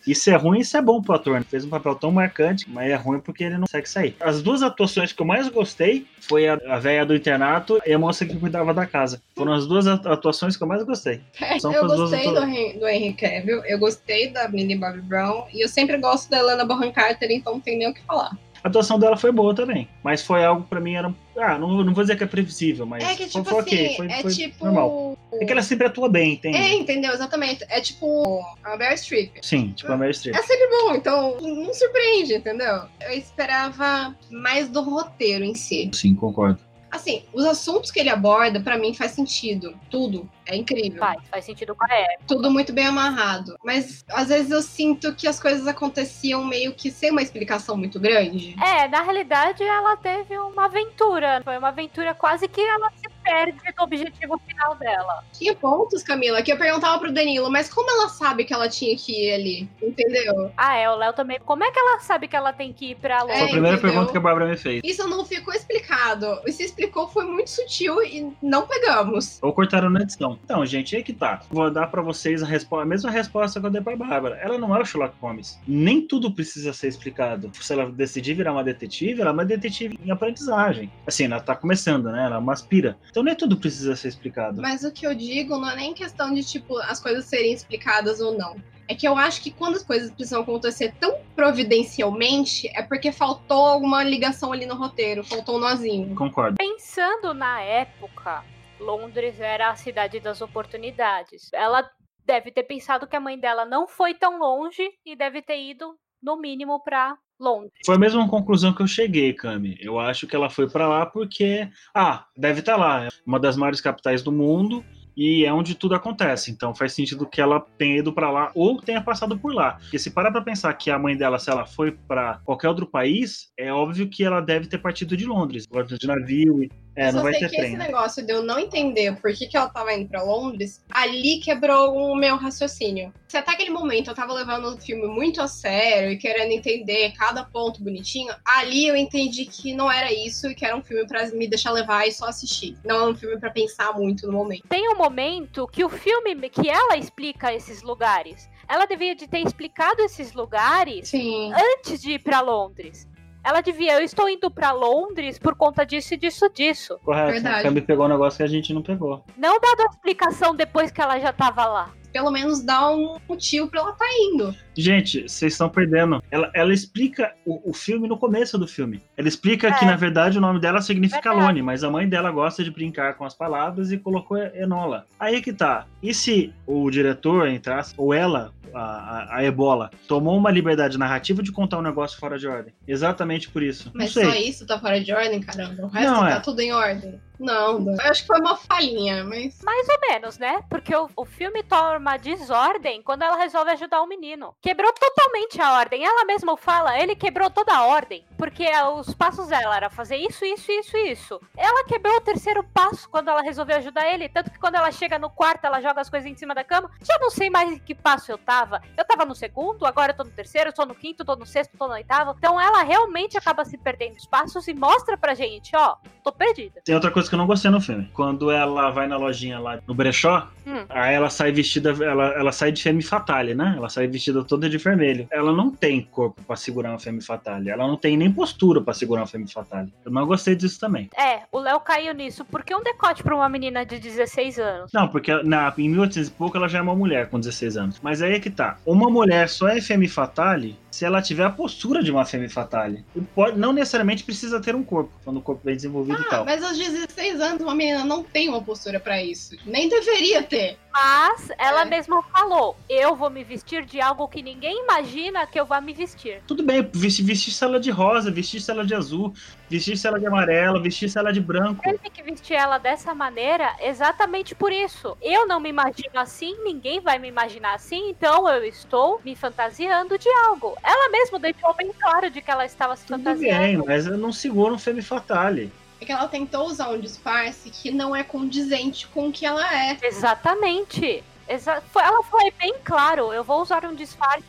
[0.06, 1.36] Isso é ruim, isso é bom pro ator.
[1.36, 4.16] Ele fez um papel tão marcante, mas é ruim porque ele não consegue sair.
[4.20, 7.98] As duas atuações que eu mais gostei foi a, a véia do internato e a
[7.98, 9.20] moça que cuidava da casa.
[9.36, 11.20] Foram as duas atu- atuações que eu mais gostei.
[11.60, 12.56] São eu gostei do, atuações.
[12.56, 16.38] Hen- do Henry Cavill, eu gostei da Millie Bobby Brown e eu sempre gosto da
[16.38, 18.36] Helena Bonham Carter, então não tem nem o que falar.
[18.62, 21.12] A atuação dela foi boa também, mas foi algo pra mim era.
[21.36, 23.74] Ah, não, não vou dizer que é previsível, mas é que foi, tipo foi assim,
[23.74, 25.18] ok, foi, é foi tipo normal.
[25.32, 26.56] É que ela sempre atua bem, entende?
[26.56, 27.12] É, entendeu?
[27.12, 27.64] Exatamente.
[27.68, 28.22] É tipo
[28.62, 29.32] a Meryl Streep.
[29.42, 30.36] Sim, tipo a Meryl Streep.
[30.36, 32.82] É sempre bom, então não surpreende, entendeu?
[33.00, 35.90] Eu esperava mais do roteiro em si.
[35.92, 36.60] Sim, concordo.
[36.92, 39.74] Assim, os assuntos que ele aborda, pra mim, faz sentido.
[39.90, 40.28] Tudo.
[40.44, 40.98] É incrível.
[40.98, 42.24] Faz, faz sentido com a época.
[42.26, 43.56] Tudo muito bem amarrado.
[43.64, 47.98] Mas às vezes eu sinto que as coisas aconteciam meio que sem uma explicação muito
[47.98, 48.54] grande.
[48.62, 51.40] É, na realidade ela teve uma aventura.
[51.42, 55.24] Foi uma aventura quase que ela se perde do objetivo final dela.
[55.32, 58.96] Tinha pontos, Camila, que eu perguntava pro Danilo, mas como ela sabe que ela tinha
[58.96, 59.68] que ir ali?
[59.82, 60.50] Entendeu?
[60.56, 61.38] Ah, é, o Léo também.
[61.44, 63.42] Como é que ela sabe que ela tem que ir pra Foi longe?
[63.42, 63.90] a primeira entendeu?
[63.92, 64.80] pergunta que a Bárbara me fez.
[64.84, 66.40] Isso não ficou explicado.
[66.46, 69.38] E se explicou foi muito sutil e não pegamos.
[69.42, 70.38] Ou cortaram na edição.
[70.44, 71.40] Então, gente, aí que tá.
[71.50, 74.36] Vou dar pra vocês a, respo- a mesma resposta que eu dei pra Bárbara.
[74.42, 75.58] Ela não é o Sherlock Holmes.
[75.66, 77.50] Nem tudo precisa ser explicado.
[77.60, 80.90] Se ela decidir virar uma detetive, ela é uma detetive em aprendizagem.
[81.06, 82.24] Assim, ela tá começando, né?
[82.26, 82.96] Ela é uma aspira.
[83.12, 84.62] Então nem tudo precisa ser explicado.
[84.62, 88.22] Mas o que eu digo não é nem questão de, tipo, as coisas serem explicadas
[88.22, 88.56] ou não.
[88.88, 93.66] É que eu acho que quando as coisas precisam acontecer tão providencialmente, é porque faltou
[93.66, 96.16] alguma ligação ali no roteiro, faltou um nozinho.
[96.16, 96.56] Concordo.
[96.56, 98.42] Pensando na época,
[98.80, 101.50] Londres era a cidade das oportunidades.
[101.52, 101.88] Ela
[102.24, 105.94] deve ter pensado que a mãe dela não foi tão longe e deve ter ido,
[106.22, 107.72] no mínimo, pra Londres.
[107.84, 109.76] Foi a mesma conclusão que eu cheguei, Cami.
[109.80, 113.56] Eu acho que ela foi pra lá porque, ah, deve estar lá, é uma das
[113.56, 114.84] maiores capitais do mundo
[115.16, 116.50] e é onde tudo acontece.
[116.50, 119.72] Então faz sentido que ela tenha ido pra lá ou tenha passado por lá.
[119.80, 122.86] Porque se parar pra pensar que a mãe dela, se ela foi pra qualquer outro
[122.86, 125.66] país, é óbvio que ela deve ter partido de Londres,
[125.98, 126.62] de navio.
[126.62, 126.70] E...
[126.94, 127.68] É, Eu não só vai sei ter que trem.
[127.68, 127.86] esse né?
[127.86, 131.96] negócio de eu não entender por que, que ela tava indo pra Londres, ali quebrou
[131.96, 133.12] o meu raciocínio.
[133.28, 137.14] Se até aquele momento eu tava levando o filme muito a sério e querendo entender
[137.16, 141.06] cada ponto bonitinho, ali eu entendi que não era isso e que era um filme
[141.06, 142.76] pra me deixar levar e só assistir.
[142.84, 144.64] Não é um filme pra pensar muito no momento.
[144.68, 148.48] Tem um momento que o filme, que ela explica esses lugares.
[148.68, 151.52] Ela devia de ter explicado esses lugares Sim.
[151.52, 153.08] antes de ir pra Londres.
[153.44, 156.96] Ela devia, eu estou indo pra Londres por conta disso e disso, disso.
[157.04, 157.32] Correto.
[157.32, 157.60] Verdade.
[157.60, 159.24] A Cami pegou um negócio que a gente não pegou.
[159.36, 161.90] Não dado a explicação depois que ela já tava lá.
[162.12, 164.54] Pelo menos dá um motivo pra ela tá indo.
[164.76, 166.22] Gente, vocês estão perdendo.
[166.30, 169.02] Ela, ela explica o, o filme no começo do filme.
[169.16, 169.72] Ela explica É.
[169.72, 171.46] que, na verdade, o nome dela significa Verdade.
[171.46, 175.06] Lone, mas a mãe dela gosta de brincar com as palavras e colocou Enola.
[175.18, 175.86] Aí que tá.
[176.02, 181.42] E se o diretor, entre aspas, ou ela, a, a, Ebola, tomou uma liberdade narrativa
[181.42, 182.74] de contar um negócio fora de ordem?
[182.86, 183.90] Exatamente por isso.
[183.94, 184.30] Mas não sei.
[184.30, 185.82] só isso tá fora de ordem, caramba.
[185.82, 186.40] O resto Não, tá é.
[186.40, 187.20] tudo em ordem.
[187.38, 187.94] Não, não.
[187.94, 189.60] Eu acho que foi uma falhinha, mas.
[189.64, 190.62] Mais ou menos, né?
[190.70, 194.54] Porque o, o filme toma desordem quando ela resolve ajudar o menino.
[194.62, 196.04] Quebrou totalmente a ordem.
[196.04, 198.24] Ela mesma fala, ele quebrou toda a ordem.
[198.38, 198.64] Porque
[198.96, 201.40] os passos dela era fazer isso, isso, isso, isso.
[201.56, 204.28] Ela quebrou o terceiro passo quando ela resolveu ajudar ele.
[204.28, 206.90] Tanto que quando ela chega no quarto, ela joga as coisas em cima da cama.
[207.02, 208.51] Já não sei mais em que passo eu tava.
[208.96, 211.46] Eu tava no segundo, agora eu tô no terceiro, eu tô no quinto, tô no
[211.46, 212.34] sexto, tô no oitavo.
[212.38, 216.80] Então ela realmente acaba se perdendo os passos e mostra pra gente, ó, tô perdida.
[216.84, 218.10] Tem outra coisa que eu não gostei no filme.
[218.12, 220.84] Quando ela vai na lojinha lá no brechó, Hum.
[220.88, 223.74] aí ela sai vestida, ela, ela sai de femme fatale, né?
[223.76, 225.26] Ela sai vestida toda de vermelho.
[225.30, 227.68] Ela não tem corpo pra segurar uma femme fatale.
[227.70, 229.92] Ela não tem nem postura pra segurar uma femme fatale.
[230.04, 231.10] Eu não gostei disso também.
[231.18, 232.44] É, o Léo caiu nisso.
[232.44, 234.90] Por que um decote pra uma menina de 16 anos?
[234.92, 238.00] Não, porque na, em 1800 e pouco ela já é uma mulher com 16 anos.
[238.00, 238.76] Mas aí é que tá.
[238.84, 243.04] Uma mulher só é femme fatale se ela tiver a postura de uma femme fatale.
[243.16, 246.28] E pode, não necessariamente precisa ter um corpo, quando o corpo bem desenvolvido e Ah,
[246.30, 246.44] tal.
[246.44, 249.56] mas aos 16 anos uma menina não tem uma postura pra isso.
[249.66, 250.78] Nem deveria ter.
[250.92, 251.84] Mas ela É.
[251.86, 255.94] mesma falou: eu vou me vestir de algo que ninguém imagina que eu vá me
[255.94, 256.42] vestir.
[256.46, 259.32] Tudo bem, vestir, vestir ela de rosa, vestir ela de azul,
[259.70, 261.82] vestir ela de amarelo, vestir ela de branco.
[261.82, 265.16] Tem que vestir ela dessa maneira exatamente por isso.
[265.22, 270.18] Eu não me imagino assim, ninguém vai me imaginar assim, então eu estou me fantasiando
[270.18, 270.76] de algo.
[270.82, 273.58] Ela mesma deixou bem claro de que ela estava se Tudo fantasiando.
[273.58, 275.72] bem, mas eu não seguro um femme fatale.
[276.00, 279.62] É que ela tentou usar um disfarce que não é condizente com o que ela
[279.72, 279.96] é.
[280.02, 281.22] Exatamente.
[281.48, 284.44] Exa ela foi bem claro, eu vou usar um disfarce.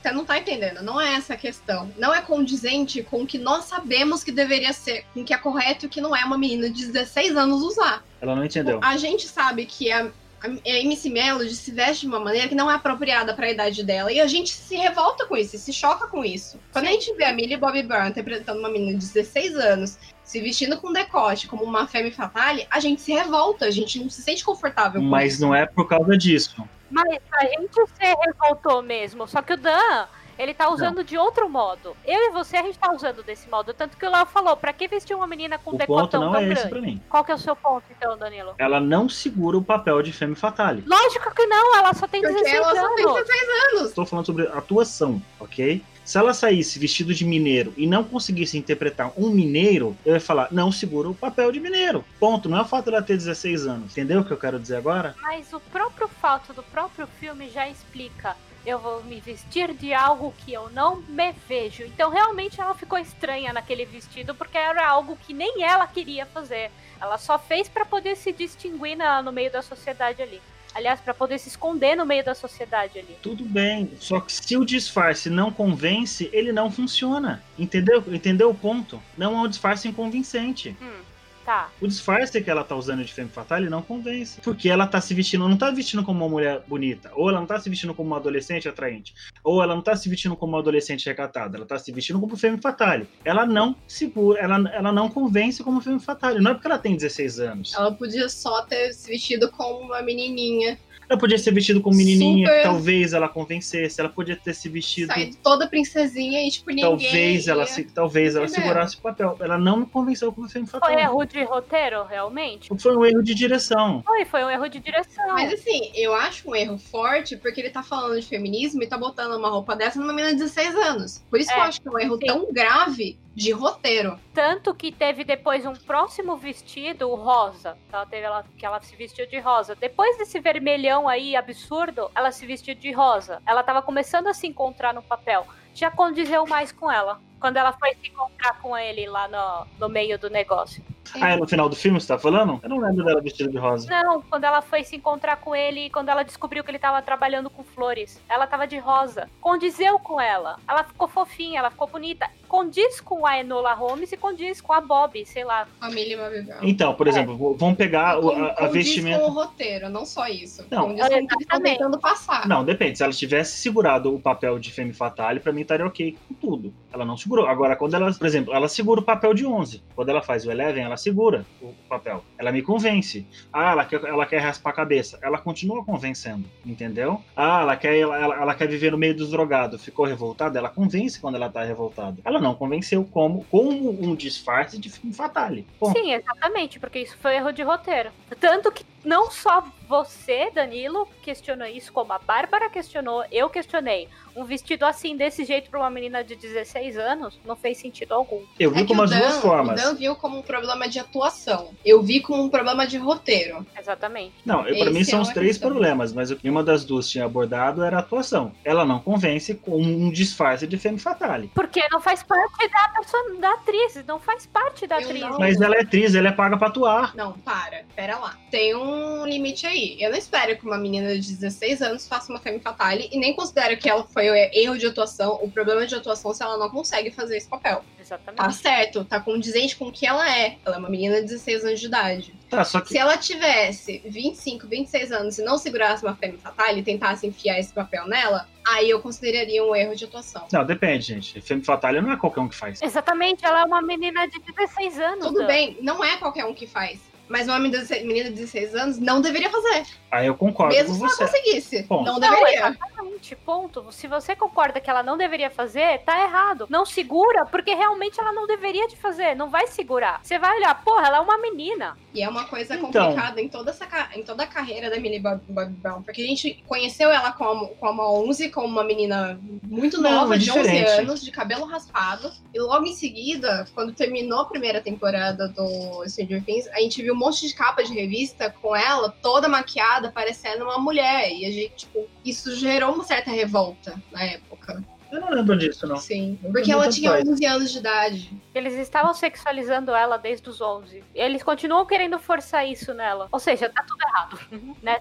[0.00, 1.92] Você não tá entendendo, não é essa a questão.
[1.98, 5.36] Não é condizente com o que nós sabemos que deveria ser, com o que é
[5.36, 8.02] correto e o que não é uma menina de 16 anos usar.
[8.20, 8.80] Ela não entendeu.
[8.82, 10.10] A gente sabe que a
[10.64, 14.12] MC Melody se veste de uma maneira que não é apropriada pra idade dela.
[14.12, 16.58] E a gente se revolta com isso, e se choca com isso.
[16.72, 20.40] Quando a gente vê a Millie Bobby Brown interpretando uma menina de 16 anos, se
[20.40, 24.22] vestindo com decote, como uma femme fatale, a gente se revolta, a gente não se
[24.22, 25.42] sente confortável com Mas isso.
[25.42, 26.56] não é por causa disso.
[26.90, 29.26] Mas a gente se revoltou mesmo.
[29.26, 30.06] Só que o Dan,
[30.38, 31.96] ele tá usando de outro modo.
[32.04, 33.72] Eu e você, a gente tá usando desse modo.
[33.74, 36.32] Tanto que o Léo falou, pra que vestir uma menina com O ponto decotão não
[36.32, 36.68] tão é esse grande?
[36.68, 37.02] pra mim.
[37.08, 38.54] Qual que é o seu ponto, então, Danilo?
[38.58, 40.82] Ela não segura o papel de femme fatale.
[40.86, 43.14] Lógico que não, ela só tem Porque 16 ela só tem anos.
[43.14, 43.42] 16
[43.72, 43.88] anos.
[43.88, 45.82] Estou falando sobre atuação, ok?
[46.04, 50.48] Se ela saísse vestido de mineiro e não conseguisse interpretar um mineiro, eu ia falar,
[50.50, 52.04] não segura o papel de mineiro.
[52.20, 52.46] Ponto.
[52.46, 53.92] Não é o fato dela ter 16 anos.
[53.92, 55.14] Entendeu o que eu quero dizer agora?
[55.22, 58.36] Mas o próprio fato do próprio filme já explica.
[58.66, 61.84] Eu vou me vestir de algo que eu não me vejo.
[61.84, 66.70] Então realmente ela ficou estranha naquele vestido porque era algo que nem ela queria fazer.
[67.00, 70.40] Ela só fez pra poder se distinguir na- no meio da sociedade ali.
[70.74, 73.16] Aliás, pra poder se esconder no meio da sociedade ali.
[73.22, 73.92] Tudo bem.
[74.00, 77.44] Só que se o disfarce não convence, ele não funciona.
[77.56, 78.02] Entendeu?
[78.08, 79.00] Entendeu o ponto?
[79.16, 80.76] Não é um disfarce inconvincente.
[80.82, 81.00] Hum,
[81.44, 81.70] tá.
[81.80, 84.40] O disfarce que ela tá usando de femme fatale não convence.
[84.40, 87.10] Porque ela tá se vestindo, não tá vestindo como uma mulher bonita.
[87.14, 89.14] Ou ela não tá se vestindo como uma adolescente atraente.
[89.42, 91.56] Ou ela não tá se vestindo como uma adolescente recatada.
[91.56, 93.06] Ela tá se vestindo como femme fatale.
[93.24, 96.40] Ela não segura, ela, ela não convence como femme fatale.
[96.40, 97.74] Não é porque ela tem 16 anos.
[97.74, 100.78] Ela podia só ter se vestido como uma menininha,
[101.08, 102.62] Ela podia ser vestido como menininha, Super.
[102.62, 104.00] talvez ela convencesse.
[104.00, 105.12] Ela podia ter se vestido.
[105.12, 106.84] sair toda princesinha e, tipo, ninguém.
[106.84, 109.36] Talvez ela, se, talvez ela segurasse o papel.
[109.40, 111.02] Ela não me convenceu como femme Foi fatale.
[111.02, 112.70] erro de roteiro, realmente?
[112.78, 114.02] Foi um erro de direção.
[114.06, 115.26] Foi, foi um erro de direção.
[115.28, 118.96] Mas assim, eu acho um erro forte porque ele tá falando de feminismo e tá
[118.96, 121.18] botando uma roupa dessa numa menina de 16 anos.
[121.28, 122.26] Por isso que É, eu acho que é um erro sim.
[122.26, 124.18] tão grave de roteiro.
[124.32, 127.76] Tanto que teve depois um próximo vestido, o rosa.
[127.88, 129.74] Que ela, teve, ela, que ela se vestiu de rosa.
[129.74, 133.42] Depois desse vermelhão aí absurdo, ela se vestiu de rosa.
[133.44, 135.44] Ela tava começando a se encontrar no papel.
[135.74, 137.20] Já condizeu mais com ela.
[137.40, 140.82] Quando ela foi se encontrar com ele lá no, no meio do negócio.
[141.20, 142.58] Ah, é no final do filme você tá falando?
[142.62, 143.86] Eu não lembro dela vestida de rosa.
[143.90, 147.50] Não, quando ela foi se encontrar com ele, quando ela descobriu que ele tava trabalhando
[147.50, 149.28] com flores, ela tava de rosa.
[149.38, 150.56] Condizeu com ela.
[150.66, 152.26] Ela ficou fofinha, ela ficou bonita.
[152.48, 155.66] Condiz com a Enola Holmes e condiz com a Bob, sei lá.
[155.78, 156.56] Família Babybel.
[156.62, 159.18] Então, por exemplo, v- vamos pegar o- a, a Condiz vestimenta.
[159.20, 160.64] com o roteiro, não só isso.
[160.70, 160.88] Não.
[160.88, 161.76] Condiz com o que Exatamente.
[161.78, 162.48] tentando passar.
[162.48, 162.96] Não, depende.
[162.96, 166.72] Se ela tivesse segurado o papel de Femme Fatale, pra mim estaria ok com tudo.
[166.94, 167.46] Ela não segurou.
[167.48, 169.82] Agora, quando ela, por exemplo, ela segura o papel de 11.
[169.96, 172.24] Quando ela faz o Eleven, ela segura o papel.
[172.38, 173.26] Ela me convence.
[173.52, 175.18] Ah, ela quer, ela quer raspar a cabeça.
[175.20, 177.20] Ela continua convencendo, entendeu?
[177.34, 179.84] Ah, ela quer, ela, ela- ela quer viver no meio dos drogados.
[179.84, 180.56] Ficou revoltada?
[180.56, 182.18] Ela convence quando ela tá revoltada.
[182.24, 185.66] Ela não convenceu como, como um disfarce de Femme Fatale.
[185.80, 185.98] Ponto.
[185.98, 188.10] Sim, exatamente, porque isso foi erro de roteiro.
[188.38, 194.08] Tanto que não só você, Danilo, questionou isso, como a Bárbara questionou, eu questionei.
[194.34, 198.42] Um vestido assim, desse jeito, pra uma menina de 16 anos, não fez sentido algum.
[198.58, 199.80] Eu vi É como as duas Dan- formas.
[199.80, 201.70] O Dan viu como um problema de atuação.
[201.84, 203.64] Eu vi como um problema de roteiro.
[203.78, 204.32] Exatamente.
[204.44, 205.70] Não, eu- pra mim são é os três questão.
[205.70, 208.52] problemas, mas o que uma das duas tinha abordado era a atuação.
[208.64, 211.50] Ela não convence com um disfarce de Femme Fatale.
[211.54, 215.20] Porque não faz parte da, perso- da atriz, não faz parte da Eu atriz.
[215.20, 217.14] não- Mas ela é atriz, ela é paga pra atuar.
[217.14, 218.36] Não, para, pera lá.
[218.50, 218.93] Tem um
[219.24, 219.96] limite aí.
[220.00, 223.34] Eu não espero que uma menina de 16 anos faça uma femme fatale e nem
[223.34, 227.10] considero que ela foi erro de atuação, o problema de atuação se ela não consegue
[227.10, 227.84] fazer esse papel.
[228.00, 228.38] Exatamente.
[228.38, 230.58] Tá certo, tá condizente com o que ela é.
[230.64, 232.34] Ela é uma menina de 16 anos de idade.
[232.50, 236.80] Tá, só que Se ela tivesse 25, 26 anos e não segurasse uma femme fatale
[236.80, 240.46] e tentasse enfiar esse papel nela, aí eu consideraria um erro de atuação.
[240.52, 241.40] Não, depende, gente.
[241.40, 242.80] Femme Fatale não é qualquer um que faz.
[242.82, 245.26] Exatamente, ela é uma menina de 16 anos.
[245.26, 245.46] Tudo Dan.
[245.46, 247.00] bem, não é qualquer um que faz.
[247.28, 249.86] Mas uma menina de 16 menina de 16 anos não deveria fazer.
[250.10, 251.38] Aí eu concordo Mesmo com se ela você.
[251.38, 251.82] conseguisse.
[251.84, 252.04] Ponto.
[252.04, 252.68] Não Não, deveria.
[252.68, 253.86] exatamente, ponto.
[253.90, 256.66] Se você concorda que ela não deveria fazer, tá errado.
[256.70, 259.34] Não segura, porque realmente ela não deveria de fazer.
[259.34, 260.20] Não vai segurar.
[260.22, 261.96] Você vai olhar, porra, ela é uma menina.
[262.14, 262.90] E é uma coisa Então.
[262.90, 266.02] complicada em toda, essa, em toda a carreira da Millie Bob, Bob Brown.
[266.02, 270.36] Porque a gente conheceu ela como, como a 11, como uma menina muito Não, nova,
[270.36, 271.00] é de 11 diferente.
[271.00, 272.30] anos, de cabelo raspado.
[272.52, 277.13] E logo em seguida, quando terminou a primeira temporada do Stranger Things, a gente viu
[277.14, 281.30] um monte de capa de revista com ela toda maquiada, parecendo uma mulher.
[281.32, 284.82] E a gente, tipo, isso gerou uma certa revolta na época.
[285.14, 285.96] Eu não lembro disso, não.
[285.96, 286.36] Sim.
[286.42, 287.28] Eu Porque ela tinha faz.
[287.28, 288.42] 11 anos de idade.
[288.52, 291.04] Eles estavam sexualizando ela desde os 11.
[291.14, 293.28] Eles continuam querendo forçar isso nela.
[293.30, 294.40] Ou seja, tá tudo errado.
[294.82, 294.98] né?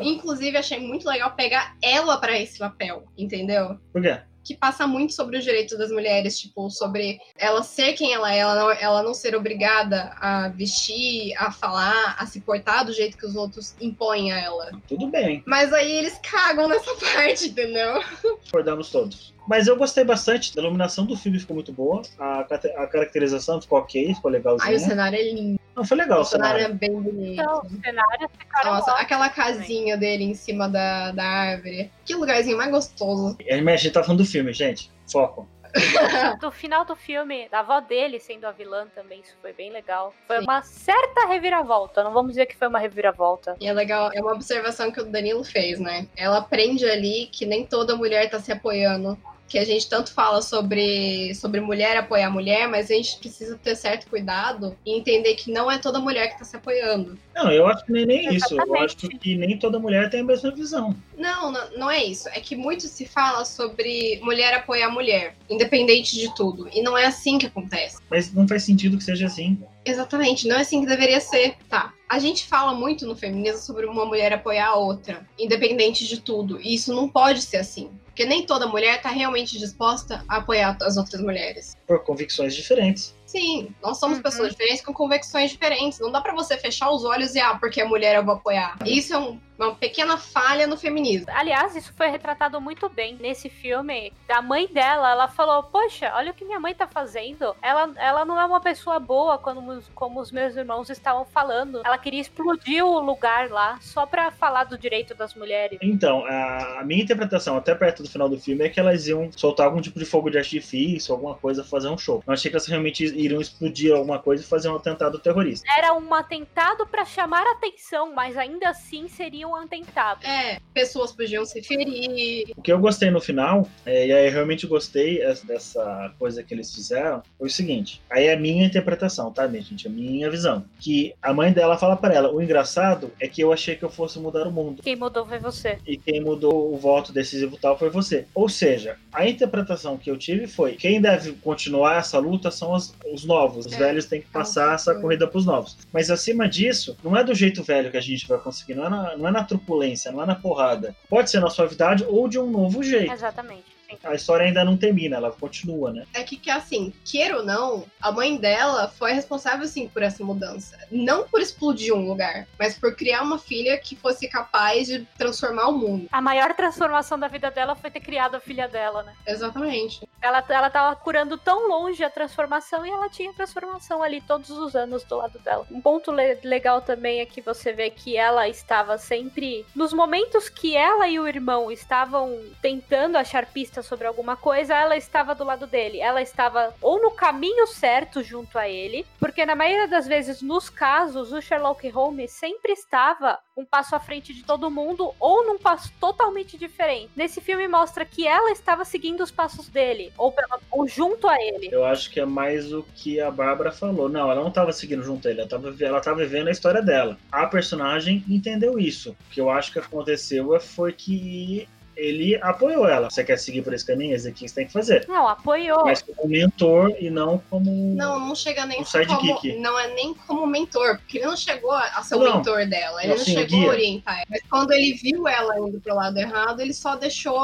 [0.00, 3.80] Inclusive, achei muito legal pegar ela pra esse papel, entendeu?
[3.92, 4.20] Por quê?
[4.48, 8.38] Que passa muito sobre os direitos das mulheres, tipo, sobre ela ser quem ela é,
[8.38, 13.18] ela não, ela não ser obrigada a vestir, a falar, a se portar do jeito
[13.18, 14.70] que os outros impõem a ela.
[14.88, 18.02] Tudo bem, Mas aí eles cagam nessa parte, entendeu?
[18.22, 19.34] concordamos todos.
[19.48, 23.78] Mas eu gostei bastante, a iluminação do filme ficou muito boa, a, a caracterização ficou
[23.78, 24.68] ok, ficou legalzinha.
[24.70, 26.74] Aí o cenário é lindo, Não, foi legal o o cenário cenário.
[26.74, 27.40] é bem bonito.
[27.40, 29.52] Então, cenários ficaram Nossa, aquela também.
[29.54, 31.90] casinha dele em cima da, da árvore.
[32.04, 33.38] Que lugarzinho mais gostoso.
[33.50, 34.90] A gente tá falando do filme, gente.
[35.10, 35.48] Foco.
[36.40, 40.14] Do final do filme, da avó dele sendo a vilã também, isso foi bem legal.
[40.26, 40.44] Foi Sim.
[40.44, 42.02] uma certa reviravolta.
[42.02, 43.54] Não vamos dizer que foi uma reviravolta.
[43.60, 46.08] E é legal, é uma observação que o Danilo fez, né?
[46.16, 49.18] Ela aprende ali que nem toda mulher tá se apoiando.
[49.48, 53.74] Que a gente tanto fala sobre, sobre mulher apoiar mulher, mas a gente precisa ter
[53.74, 57.18] certo cuidado e entender que não é toda mulher que tá se apoiando.
[57.34, 58.54] Não, eu acho que nem, nem isso.
[58.54, 60.94] Eu acho que nem toda mulher tem a mesma visão.
[61.16, 62.28] Não, não, não é isso.
[62.28, 66.68] É que muito se fala sobre mulher apoiar mulher, independente de tudo.
[66.72, 67.98] E não é assim que acontece.
[68.10, 69.58] Mas não faz sentido que seja assim.
[69.84, 71.56] Exatamente, não é assim que deveria ser.
[71.68, 71.94] Tá.
[72.08, 76.60] A gente fala muito no feminismo sobre uma mulher apoiar a outra, independente de tudo.
[76.60, 77.90] E isso não pode ser assim.
[78.18, 81.76] Porque nem toda mulher tá realmente disposta a apoiar as outras mulheres.
[81.86, 83.14] Por convicções diferentes.
[83.24, 84.22] Sim, nós somos Uhum.
[84.24, 86.00] pessoas diferentes com convicções diferentes.
[86.00, 88.76] Não dá pra você fechar os olhos e, ah, porque é mulher eu vou apoiar.
[88.84, 91.26] Isso é um- uma pequena falha no feminismo.
[91.34, 94.12] Aliás, isso foi retratado muito bem nesse filme.
[94.28, 97.54] A mãe dela, ela falou: Poxa, olha o que minha mãe tá fazendo.
[97.60, 101.82] Ela, ela não é uma pessoa boa, como, os- como os meus irmãos estavam falando.
[101.84, 105.78] Ela queria explodir o lugar lá só pra falar do direito das mulheres.
[105.82, 109.66] Então, a, minha interpretação, até perto do final do filme, é que elas iam soltar
[109.66, 112.22] algum tipo de fogo de artifício, alguma coisa, fazer um show.
[112.26, 115.66] Eu achei que elas realmente iriam explodir alguma coisa e fazer um atentado terrorista.
[115.76, 120.24] Era um atentado pra chamar atenção, mas ainda assim seria um atentado.
[120.26, 122.52] É, pessoas podiam se ferir.
[122.56, 126.42] O que eu gostei no final, é, e aí eu realmente gostei es- dessa coisa
[126.42, 128.00] que eles fizeram, foi o seguinte.
[128.10, 129.86] Aí é a minha interpretação, tá, minha gente?
[129.86, 130.64] A minha visão.
[130.80, 133.90] Que a mãe dela fala pra ela: o engraçado é que eu achei que eu
[133.90, 134.82] fosse mudar o mundo.
[134.82, 135.78] Quem mudou foi você.
[135.86, 138.26] E quem mudou o voto decisivo tal foi você.
[138.34, 142.94] Ou seja, a interpretação que eu tive foi: quem deve continuar essa luta são os,
[143.12, 143.66] os novos.
[143.66, 145.00] Os É, velhos têm que passar essa sim.
[145.00, 145.76] corrida pros novos.
[145.92, 148.88] Mas acima disso, não é do jeito velho que a gente vai conseguir, não é
[148.90, 150.94] na, não é na truculência, não é na porrada.
[151.08, 153.12] Pode ser na suavidade ou de um novo jeito.
[153.12, 153.77] Exatamente.
[154.04, 156.04] A história ainda não termina, ela continua, né?
[156.14, 160.24] É que, que assim, queira ou não, a mãe dela foi responsável sim por essa
[160.24, 160.76] mudança.
[160.90, 165.68] Não por explodir um lugar, mas por criar uma filha que fosse capaz de transformar
[165.68, 166.06] o mundo.
[166.12, 169.14] A maior transformação da vida dela foi ter criado a filha dela, né?
[169.26, 170.06] Exatamente.
[170.20, 174.74] Ela, ela tava curando tão longe a transformação e ela tinha transformação ali todos os
[174.74, 175.66] anos do lado dela.
[175.70, 179.64] Um ponto le- legal também é que você vê que ela estava sempre.
[179.74, 184.96] Nos momentos que ela e o irmão estavam tentando achar pistas sobre alguma coisa, ela
[184.96, 186.00] estava do lado dele.
[186.00, 190.68] Ela estava ou no caminho certo junto a ele, porque na maioria das vezes, nos
[190.70, 195.58] casos, o Sherlock Holmes sempre estava um passo à frente de todo mundo ou num
[195.58, 197.10] passo totalmente diferente.
[197.16, 201.34] Nesse filme mostra que ela estava seguindo os passos dele, ou, pela- ou junto a
[201.42, 201.68] ele.
[201.72, 204.08] Eu acho que é mais o que a Bárbara falou.
[204.08, 206.80] Não, ela não tava seguindo junto a ele, ela tava, ela tava vivendo a história
[206.82, 207.18] dela.
[207.32, 209.10] A personagem entendeu isso.
[209.10, 213.10] O que eu acho que aconteceu é- foi que ele apoiou ela.
[213.10, 214.14] Você quer seguir por esse caminho?
[214.14, 215.04] Esse aqui você tem que fazer.
[215.08, 215.84] Não, apoiou.
[215.84, 217.70] Mas como mentor e não como.
[217.96, 219.50] Não, não chega nem Um sidekick.
[219.50, 219.60] como.
[219.60, 222.36] Não é nem como mentor, porque ele não chegou a ser o Não.
[222.36, 223.00] mentor dela.
[223.02, 223.66] Ele não Assim, chegou guia.
[223.68, 224.26] a orientar ela.
[224.30, 227.36] Mas quando ele viu ela indo pro lado errado, ele só deixou,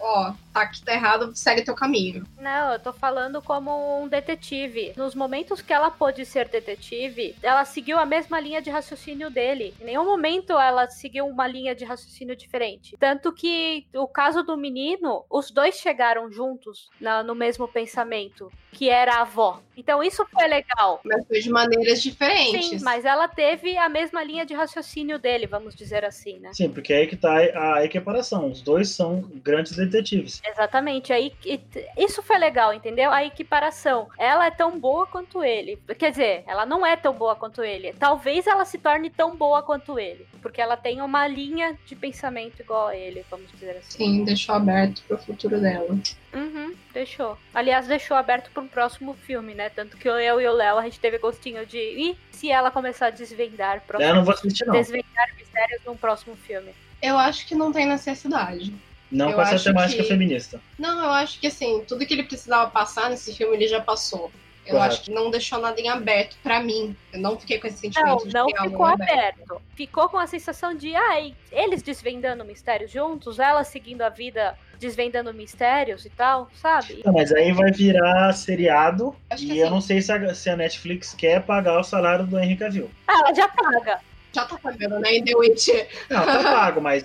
[0.00, 2.24] ó, tá aqui tá errado, segue teu caminho.
[2.40, 4.92] Não, eu tô falando como um detetive.
[4.96, 9.74] Nos momentos que ela pôde ser detetive, ela seguiu a mesma linha de raciocínio dele.
[9.80, 12.96] Em nenhum momento ela seguiu uma linha de raciocínio diferente.
[12.98, 18.88] Tanto que o caso do menino, os dois chegaram juntos na- no mesmo pensamento, que
[18.88, 19.60] era a avó.
[19.76, 21.00] Então isso foi legal.
[21.04, 22.66] Mas foi de maneiras diferentes.
[22.70, 26.50] Sim, mas ela teve a mesma linha de raciocínio dele, vamos dizer assim, né?
[26.52, 27.36] Sim, porque é aí que tá
[27.76, 28.50] a equiparação.
[28.50, 30.40] Os dois são grandes detetives.
[30.44, 31.60] Exatamente, aí que-
[31.96, 33.10] isso foi legal, entendeu?
[33.10, 34.08] A equiparação.
[34.18, 35.76] Ela é tão boa quanto ele.
[35.98, 37.92] Quer dizer, ela não é tão boa quanto ele.
[37.94, 42.60] Talvez ela se torne tão boa quanto ele, porque ela tem uma linha de pensamento
[42.60, 43.87] igual a ele, vamos dizer assim.
[43.88, 45.98] Sim, deixou aberto pro futuro dela.
[46.34, 47.38] Uhum, deixou.
[47.54, 49.70] Aliás, deixou aberto para um próximo filme, né?
[49.70, 53.06] Tanto que eu e o Léo a gente teve gostinho de e se ela começar
[53.06, 54.00] a desvendar, pro...
[54.00, 54.74] Eu não vou assistir, não.
[54.74, 56.72] desvendar mistérios num próximo filme.
[57.02, 58.72] Eu acho que não tem necessidade.
[59.10, 60.60] Não Eu com essa temática que- feminista.
[60.78, 64.30] Não, eu acho que assim, tudo que ele precisava passar nesse filme ele já passou.
[64.68, 64.92] Eu Correto.
[64.94, 66.94] acho que não deixou nada em aberto pra mim.
[67.12, 69.10] Eu não fiquei com esse sentimento Não, de não ficou aberto.
[69.12, 69.62] aberto.
[69.74, 75.32] Ficou com a sensação de, ai, eles desvendando mistérios juntos, ela seguindo a vida desvendando
[75.34, 77.02] mistérios e tal, sabe?
[77.04, 80.48] Não, mas aí vai virar seriado Acho e eu assim- não sei se a, se
[80.50, 82.90] a Netflix quer pagar o salário do Henry Cavill.
[83.06, 84.00] Ah, ela já paga.
[84.32, 85.14] Já tá pagando, né?
[85.16, 85.88] Em The Witcher.
[86.10, 87.04] Não, tá pago, mas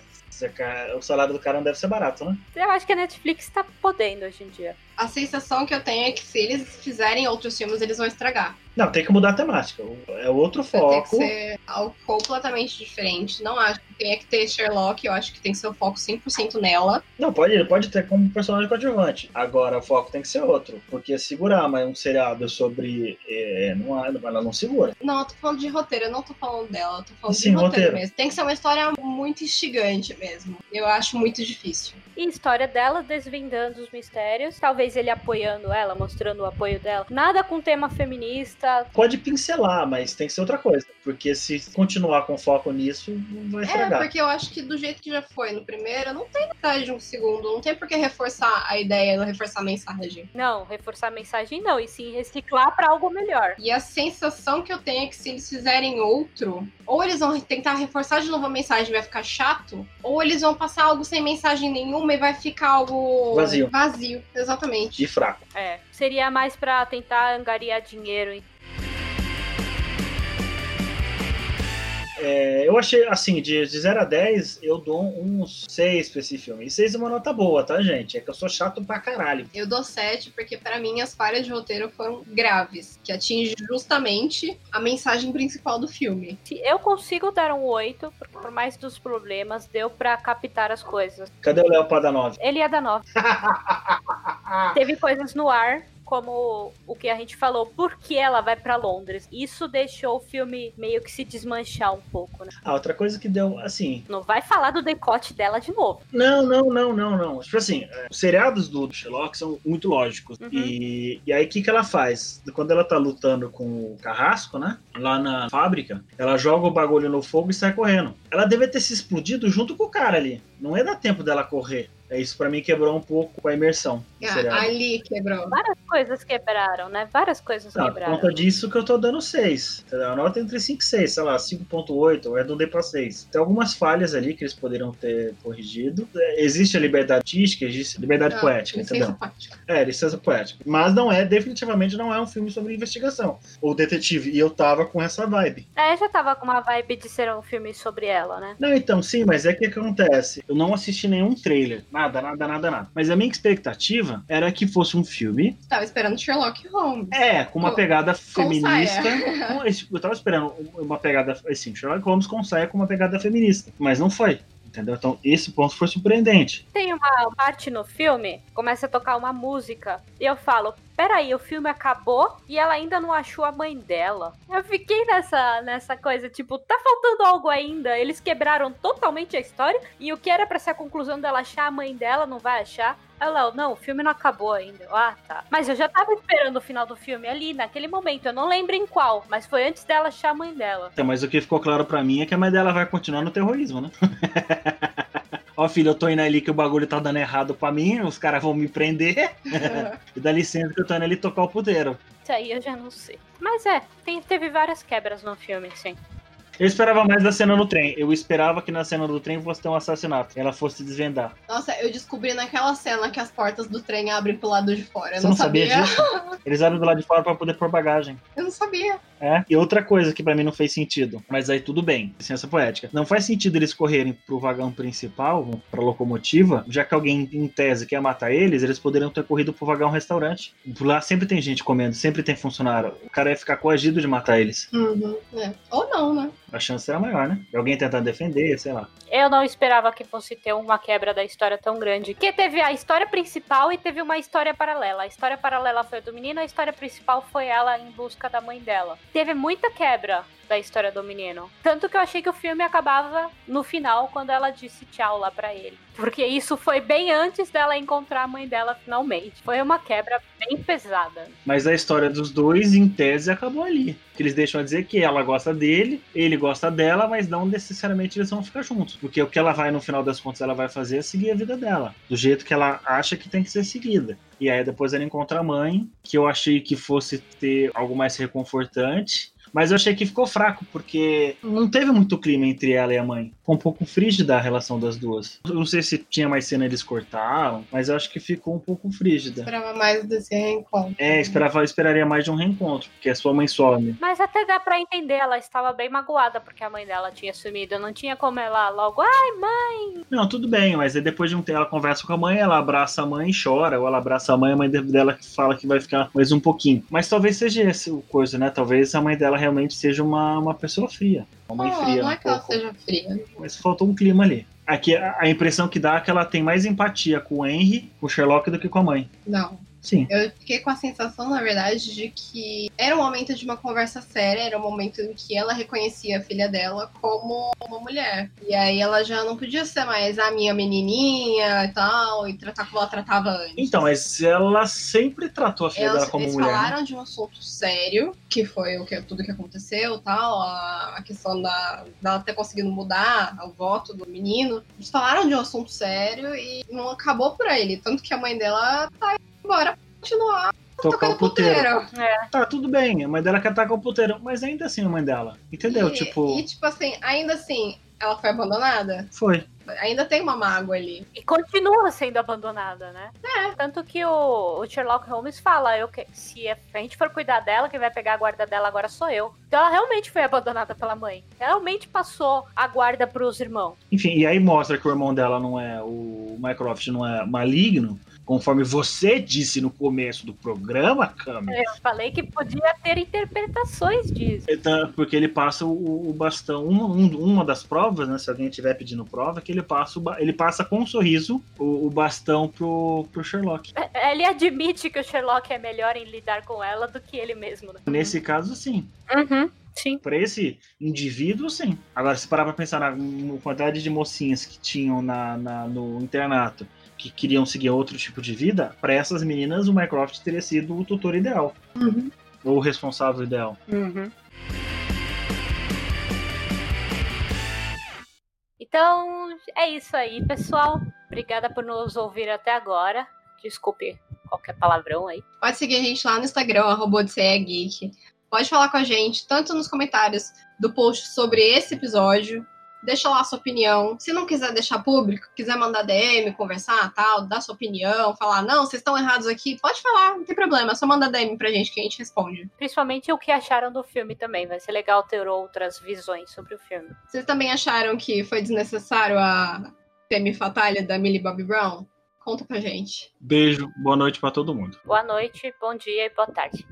[0.55, 2.38] ca- o salário do cara não deve ser barato, né?
[2.55, 4.76] Eu acho que a Netflix tá podendo hoje em dia.
[4.98, 8.56] A sensação que eu tenho é que se eles fizerem outros filmes, eles vão estragar.
[8.76, 9.84] Não, tem que mudar a temática.
[10.08, 11.18] É outro Vai ter que foco.
[11.18, 13.44] ser algo completamente diferente.
[13.44, 15.96] Não acho que tenha que ter Sherlock, eu acho que tem que ser o foco
[16.00, 17.04] 100% nela.
[17.20, 19.30] Não, pode, ele pode ter como personagem coadjuvante.
[19.32, 20.82] Agora, o foco tem que ser outro.
[20.89, 23.20] Porque segurar mas um seriado sobre.
[23.30, 24.94] É, não, há- ela não segura.
[25.04, 27.50] Não, eu tô falando de roteiro, eu não tô falando dela, eu tô falando Sim,
[27.52, 27.94] de roteiro, roteiro.
[27.94, 28.16] mesmo.
[28.16, 30.58] Tem que ser uma história muito instigante mesmo.
[30.72, 31.94] Eu acho muito difícil.
[32.18, 37.06] E história dela desvendando os mistérios, talvez ele apoiando ela, mostrando o apoio dela.
[37.10, 38.86] Nada com tema feminista.
[38.94, 40.86] Pode pincelar, mas tem que ser outra coisa.
[41.04, 43.12] Porque se continuar com foco nisso,
[43.52, 44.02] vai É, estragar.
[44.02, 46.92] porque eu acho que do jeito que já foi no primeiro, não tem necessidade de
[46.92, 50.30] um segundo, não tem por que reforçar a ideia, reforçar a mensagem.
[50.34, 53.56] Não, reforçar a mensagem não, e sim reciclar pra algo melhor.
[53.60, 57.40] E a sensação que eu tenho é que se eles fizerem outro, ou eles vão
[57.40, 61.04] tentar reforçar de novo a mensagem e vai ficar chato, ou eles vão passar algo
[61.04, 63.70] sem mensagem nenhuma e vai ficar algo Vazio.
[63.70, 64.72] Vazio, exatamente.
[64.99, 65.45] E fraco.
[65.55, 68.41] É, seria mais pra tentar angariar dinheiro.
[72.24, 76.38] É, eu achei, assim, de, de 0 a 10, eu dou uns 6 pra esse
[76.38, 76.65] filme.
[76.65, 78.17] E 6 é uma nota boa, tá, gente?
[78.17, 79.47] É que eu sou chato pra caralho.
[79.53, 84.57] Eu dou 7 porque para mim as falhas de roteiro foram graves, que atinge justamente
[84.71, 86.39] a mensagem principal do filme.
[86.43, 90.82] Se eu consigo dar um 8, porque por mais dos problemas, deu pra captar as
[90.82, 91.32] coisas.
[91.41, 92.38] Cadê o Léo pra dar 9?
[92.39, 93.05] Ele ia dar 9.
[94.74, 95.84] Teve coisas no ar,
[96.14, 99.28] como o que a gente falou, por que ela vai pra Londres.
[99.32, 102.51] Isso deixou o filme meio que se desmanchar um pouco, né?
[102.64, 104.05] Ah, outra coisa que deu, assim.
[104.07, 106.01] Não vai falar do decote dela de novo.
[106.11, 107.39] Não, não, não, não, não.
[107.39, 110.38] Tipo assim, é, os seriados do Sherlock são muito lógicos.
[110.39, 110.49] Uhum.
[110.51, 112.43] E, e aí, o que, que ela faz?
[112.53, 114.78] Quando ela tá lutando com o carrasco, né?
[114.95, 118.14] Lá na fábrica, ela joga o bagulho no fogo e sai correndo.
[118.30, 120.43] Ela deve ter se explodido junto com o cara ali.
[120.61, 121.89] Não ia dar tempo dela correr.
[122.10, 125.49] É isso pra mim quebrou um pouco a imersão do Ah, ali quebrou.
[125.49, 127.08] Várias coisas quebraram, né?
[127.12, 128.16] Várias coisas por quebraram.
[128.16, 129.84] conta disso que eu tô dando 6.
[129.88, 130.12] entendeu?
[130.12, 133.28] A nota entre 5 e 6, sei lá, 5.8, eu arredondei pra 6.
[133.32, 136.08] Tem algumas falhas ali que eles poderiam ter corrigido.
[136.16, 139.16] É, Existe a liberdade artística, existe a liberdade Ah, poética, licença entendeu?
[139.18, 139.58] poética.
[139.68, 140.60] É, licença poética.
[140.66, 143.39] Mas não é, definitivamente não é um filme sobre investigação.
[143.62, 144.30] Ou detetive.
[144.32, 145.68] E eu tava com essa vibe.
[145.76, 148.56] É, já tava com uma vibe de ser um filme sobre ela, né?
[148.60, 150.43] Não, então, sim, mas é que acontece.
[150.47, 151.84] Eu não assisti nenhum trailer.
[151.94, 152.88] Nada, nada, nada, nada.
[152.96, 157.08] Mas a minha expectativa era que fosse um filme Tava esperando Sherlock Holmes.
[157.14, 159.04] É, com uma Com- pegada feminista.
[159.48, 163.72] Com eu tava esperando uma pegada, assim, Sherlock Holmes com saia com uma pegada feminista.
[163.78, 164.39] Mas não foi.
[164.74, 164.95] Entendeu?
[164.95, 166.67] Então, esse ponto foi surpreendente.
[166.74, 171.38] Tem uma parte no filme, começa a tocar uma música, e eu falo, peraí, o
[171.38, 174.34] filme acabou e ela ainda não achou a mãe dela.
[174.49, 177.95] Eu fiquei nessa, nessa coisa, tipo, tá faltando algo ainda.
[177.99, 181.67] Eles quebraram totalmente a história, e o que era pra ser a conclusão dela achar
[181.67, 182.97] a mãe dela, não vai achar.
[183.24, 184.84] Aí Léo, não, o filme não acabou ainda.
[184.84, 185.45] Eu, Ah, tá.
[185.49, 188.26] Mas eu já tava esperando o final do filme ali, naquele momento.
[188.26, 190.89] Eu não lembro em qual, mas foi antes dela achar a mãe dela.
[190.91, 193.21] Então, mas o que ficou claro pra mim é que a mãe dela vai continuar
[193.21, 193.89] no terrorismo, né?
[195.55, 198.17] Ó, filho, eu tô indo ali que o bagulho tá dando errado pra mim, os
[198.17, 199.32] caras vão me prender.
[200.15, 201.97] e dá licença que eu tô indo ali tocar o puteiro.
[202.24, 203.19] Isso aí eu já não sei.
[203.39, 205.95] Mas é, tem- teve várias quebras no filme, sim.
[206.60, 207.95] Eu esperava mais da cena no trem.
[207.97, 210.38] Eu esperava que na cena do trem fosse ter um assassinato.
[210.38, 211.34] Ela fosse desvendar.
[211.49, 215.16] Nossa, eu descobri naquela cena que as portas do trem abrem pro lado de fora.
[215.16, 215.84] Eu Você não sabia sabia.
[215.84, 216.01] disso?
[216.45, 218.18] Eles abrem do lado de fora pra poder pôr bagagem.
[218.36, 218.97] Eu não sabia.
[219.20, 219.43] É.
[219.49, 222.89] E outra coisa que pra mim não fez sentido, mas aí tudo bem, licença poética.
[222.91, 227.86] Não faz sentido eles correrem pro vagão principal, pra locomotiva, já que alguém em tese
[227.86, 230.54] quer matar eles, eles poderiam ter corrido pro vagão restaurante.
[230.82, 232.93] Lá sempre tem gente comendo, sempre tem funcionário.
[233.06, 234.68] O cara ia ficar coagido de matar eles.
[234.74, 235.54] Uhum, é.
[235.72, 236.30] Ou não, né?
[236.54, 237.39] A chance era maior, né?
[237.56, 238.88] Alguém tentando defender, sei lá.
[239.12, 242.14] Eu não esperava que fosse ter uma quebra da história tão grande.
[242.14, 245.01] Porque teve a história principal e teve uma história paralela.
[245.01, 248.39] A história paralela foi a do menino, a história principal foi ela em busca da
[248.39, 248.99] mãe dela.
[249.12, 251.50] Teve muita quebra da história do menino.
[251.62, 255.32] Tanto que eu achei que o filme acabava no final, quando ela disse tchau lá
[255.32, 255.78] pra ele.
[255.96, 259.41] Porque isso foi bem antes dela encontrar a mãe dela finalmente.
[259.44, 261.28] Foi uma quebra bem pesada.
[261.46, 263.98] Mas a história dos dois, em tese, acabou ali.
[264.18, 268.30] Eles deixam a dizer que ela gosta dele, ele gosta dela, mas não necessariamente eles
[268.30, 268.96] vão ficar juntos.
[268.96, 271.36] Porque o que ela vai, no final das contas, ela vai fazer é seguir a
[271.36, 271.96] vida dela.
[272.10, 274.18] Do jeito que ela acha que tem que ser seguida.
[274.39, 278.16] E aí depois ela encontra a mãe, que eu achei que fosse ter algo mais
[278.18, 279.33] reconfortante.
[279.54, 283.04] Mas eu achei que ficou fraco, porque não teve muito clima entre ela e a
[283.04, 283.32] mãe.
[283.44, 285.38] Ficou um pouco frígida a relação das duas.
[285.46, 288.60] Eu não sei se tinha mais cena eles cortaram, mas eu acho que ficou um
[288.60, 289.41] pouco frígida.
[289.41, 290.96] Esperava mais desse reencontro.
[290.98, 293.98] É, esperava, esperaria mais de um reencontro, porque a sua mãe some.
[294.00, 297.78] Mas até dá pra entender, ela estava bem magoada porque a mãe dela tinha sumido.
[297.78, 300.04] Não tinha como ela logo, ai mãe.
[300.10, 302.58] Não, tudo bem, mas aí depois de um tempo ela conversa com a mãe, ela
[302.58, 305.58] abraça a mãe e chora, ou ela abraça a mãe, a mãe dela que fala
[305.58, 306.82] que vai ficar mais um pouquinho.
[306.89, 308.50] Mas talvez seja esse o coisa, né?
[308.50, 311.28] Talvez a mãe dela realmente seja uma, uma pessoa fria.
[311.50, 312.54] Uma mãe Não, fria, não é um que ela pouco.
[312.54, 313.26] seja fria.
[313.38, 314.46] Mas faltou um clima ali.
[314.66, 318.06] Aqui a, impressão que dá é que ela tem mais empatia com o Henry, com
[318.06, 319.10] o Sherlock, do que com a mãe.
[319.28, 319.58] Não.
[319.84, 320.08] Sim.
[320.10, 324.02] Eu fiquei com a sensação, na verdade, de que era um momento de uma conversa
[324.02, 328.32] séria, era um momento em que ela reconhecia a filha dela como uma mulher.
[328.48, 332.66] E aí ela já não podia ser mais a minha menininha e tal, e tratar
[332.66, 333.56] como ela tratava antes.
[333.58, 336.48] Então, mas ela sempre tratou a filha Elas, dela como eles mulher.
[336.48, 336.54] né?
[336.54, 341.04] falaram de um assunto sério, que foi o que, tudo que aconteceu tal, a, a
[341.04, 344.64] questão da, dela ter conseguido mudar o voto do menino.
[344.78, 347.78] Eles falaram de um assunto sério e não acabou por ele.
[347.78, 351.82] Tanto que a mãe dela tá embora pra continuar Tocar tocando o puteiro.
[351.82, 352.30] puteiro.
[352.32, 355.04] Tá, tudo bem, a mãe dela quer tacar o puteiro, mas ainda assim a mãe
[355.04, 355.38] dela.
[355.52, 355.88] Entendeu?
[355.88, 359.08] E, tipo, e, tipo assim, ainda assim, ela foi abandonada.
[359.12, 359.46] foi.
[359.80, 361.08] Ainda tem uma mágoa ali.
[361.16, 363.12] E continua sendo abandonada, né?
[363.24, 363.52] É.
[363.52, 367.70] Tanto que o, o Sherlock Holmes fala, eu que, se a gente for cuidar dela,
[367.70, 369.34] quem vai pegar a guarda dela agora sou eu.
[369.48, 371.24] Então ela realmente foi abandonada pela mãe.
[371.39, 373.78] Realmente passou a guarda pros irmãos.
[373.89, 375.82] Enfim, e aí mostra que o irmão dela não é.
[375.82, 381.53] O Mycroft não é maligno, conforme você disse no começo do programa, Cami.
[381.55, 384.45] Eu falei que podia ter interpretações disso.
[384.49, 386.65] Então, Porque ele passa o, o bastão.
[386.65, 388.17] Um, um- uma das provas, né?
[388.17, 391.41] Se alguém estiver pedindo prova, é que ele passa, o ele passa com um sorriso
[391.59, 393.74] o, o bastão pro, pro Sherlock.
[393.76, 397.36] É, Ele admite que o Sherlock é melhor em lidar com ela do que ele
[397.36, 397.74] mesmo.
[397.74, 397.80] Né?
[397.88, 398.88] Nesse caso, sim.
[399.13, 399.49] Uhum.
[399.76, 399.97] Sim.
[399.97, 401.78] Para esse indivíduo, sim.
[401.95, 405.99] Agora, se parar pra pensar na, na quantidade de mocinhas que tinham na, na- no
[405.99, 406.65] internato
[407.04, 410.86] que queriam seguir outro tipo de vida, para essas meninas o Mycroft teria sido o
[410.86, 411.54] tutor ideal.
[412.45, 413.58] Ou o responsável ideal.
[413.68, 414.10] Uhum.
[418.60, 420.80] Então, é isso aí, pessoal.
[421.08, 423.06] Obrigada por nos ouvir até agora.
[423.43, 423.99] Desculpe
[424.30, 425.22] qualquer palavrão aí.
[425.41, 427.06] Pode seguir a gente lá no Instagram, arroba.
[428.30, 432.47] Pode falar com a gente, tanto nos comentários do post sobre esse episódio.
[432.84, 433.98] Deixa lá a sua opinião.
[434.00, 438.66] Se não quiser deixar público, quiser mandar DM, conversar, tal, dar sua opinião, falar, não,
[438.66, 440.72] vocês estão errados aqui, pode falar, não tem problema.
[440.72, 442.50] É só mandar DM pra gente que a gente responde.
[442.58, 444.46] Principalmente o que acharam do filme também.
[444.46, 446.90] Vai ser legal ter outras visões sobre o filme.
[447.08, 449.72] Vocês também acharam que foi desnecessário a
[450.10, 451.86] Femme Fatale da Millie Bobby Brown?
[452.24, 453.14] Conta pra gente.
[453.20, 454.80] Beijo, boa noite para todo mundo.
[454.86, 456.66] Boa noite, bom dia e boa tarde.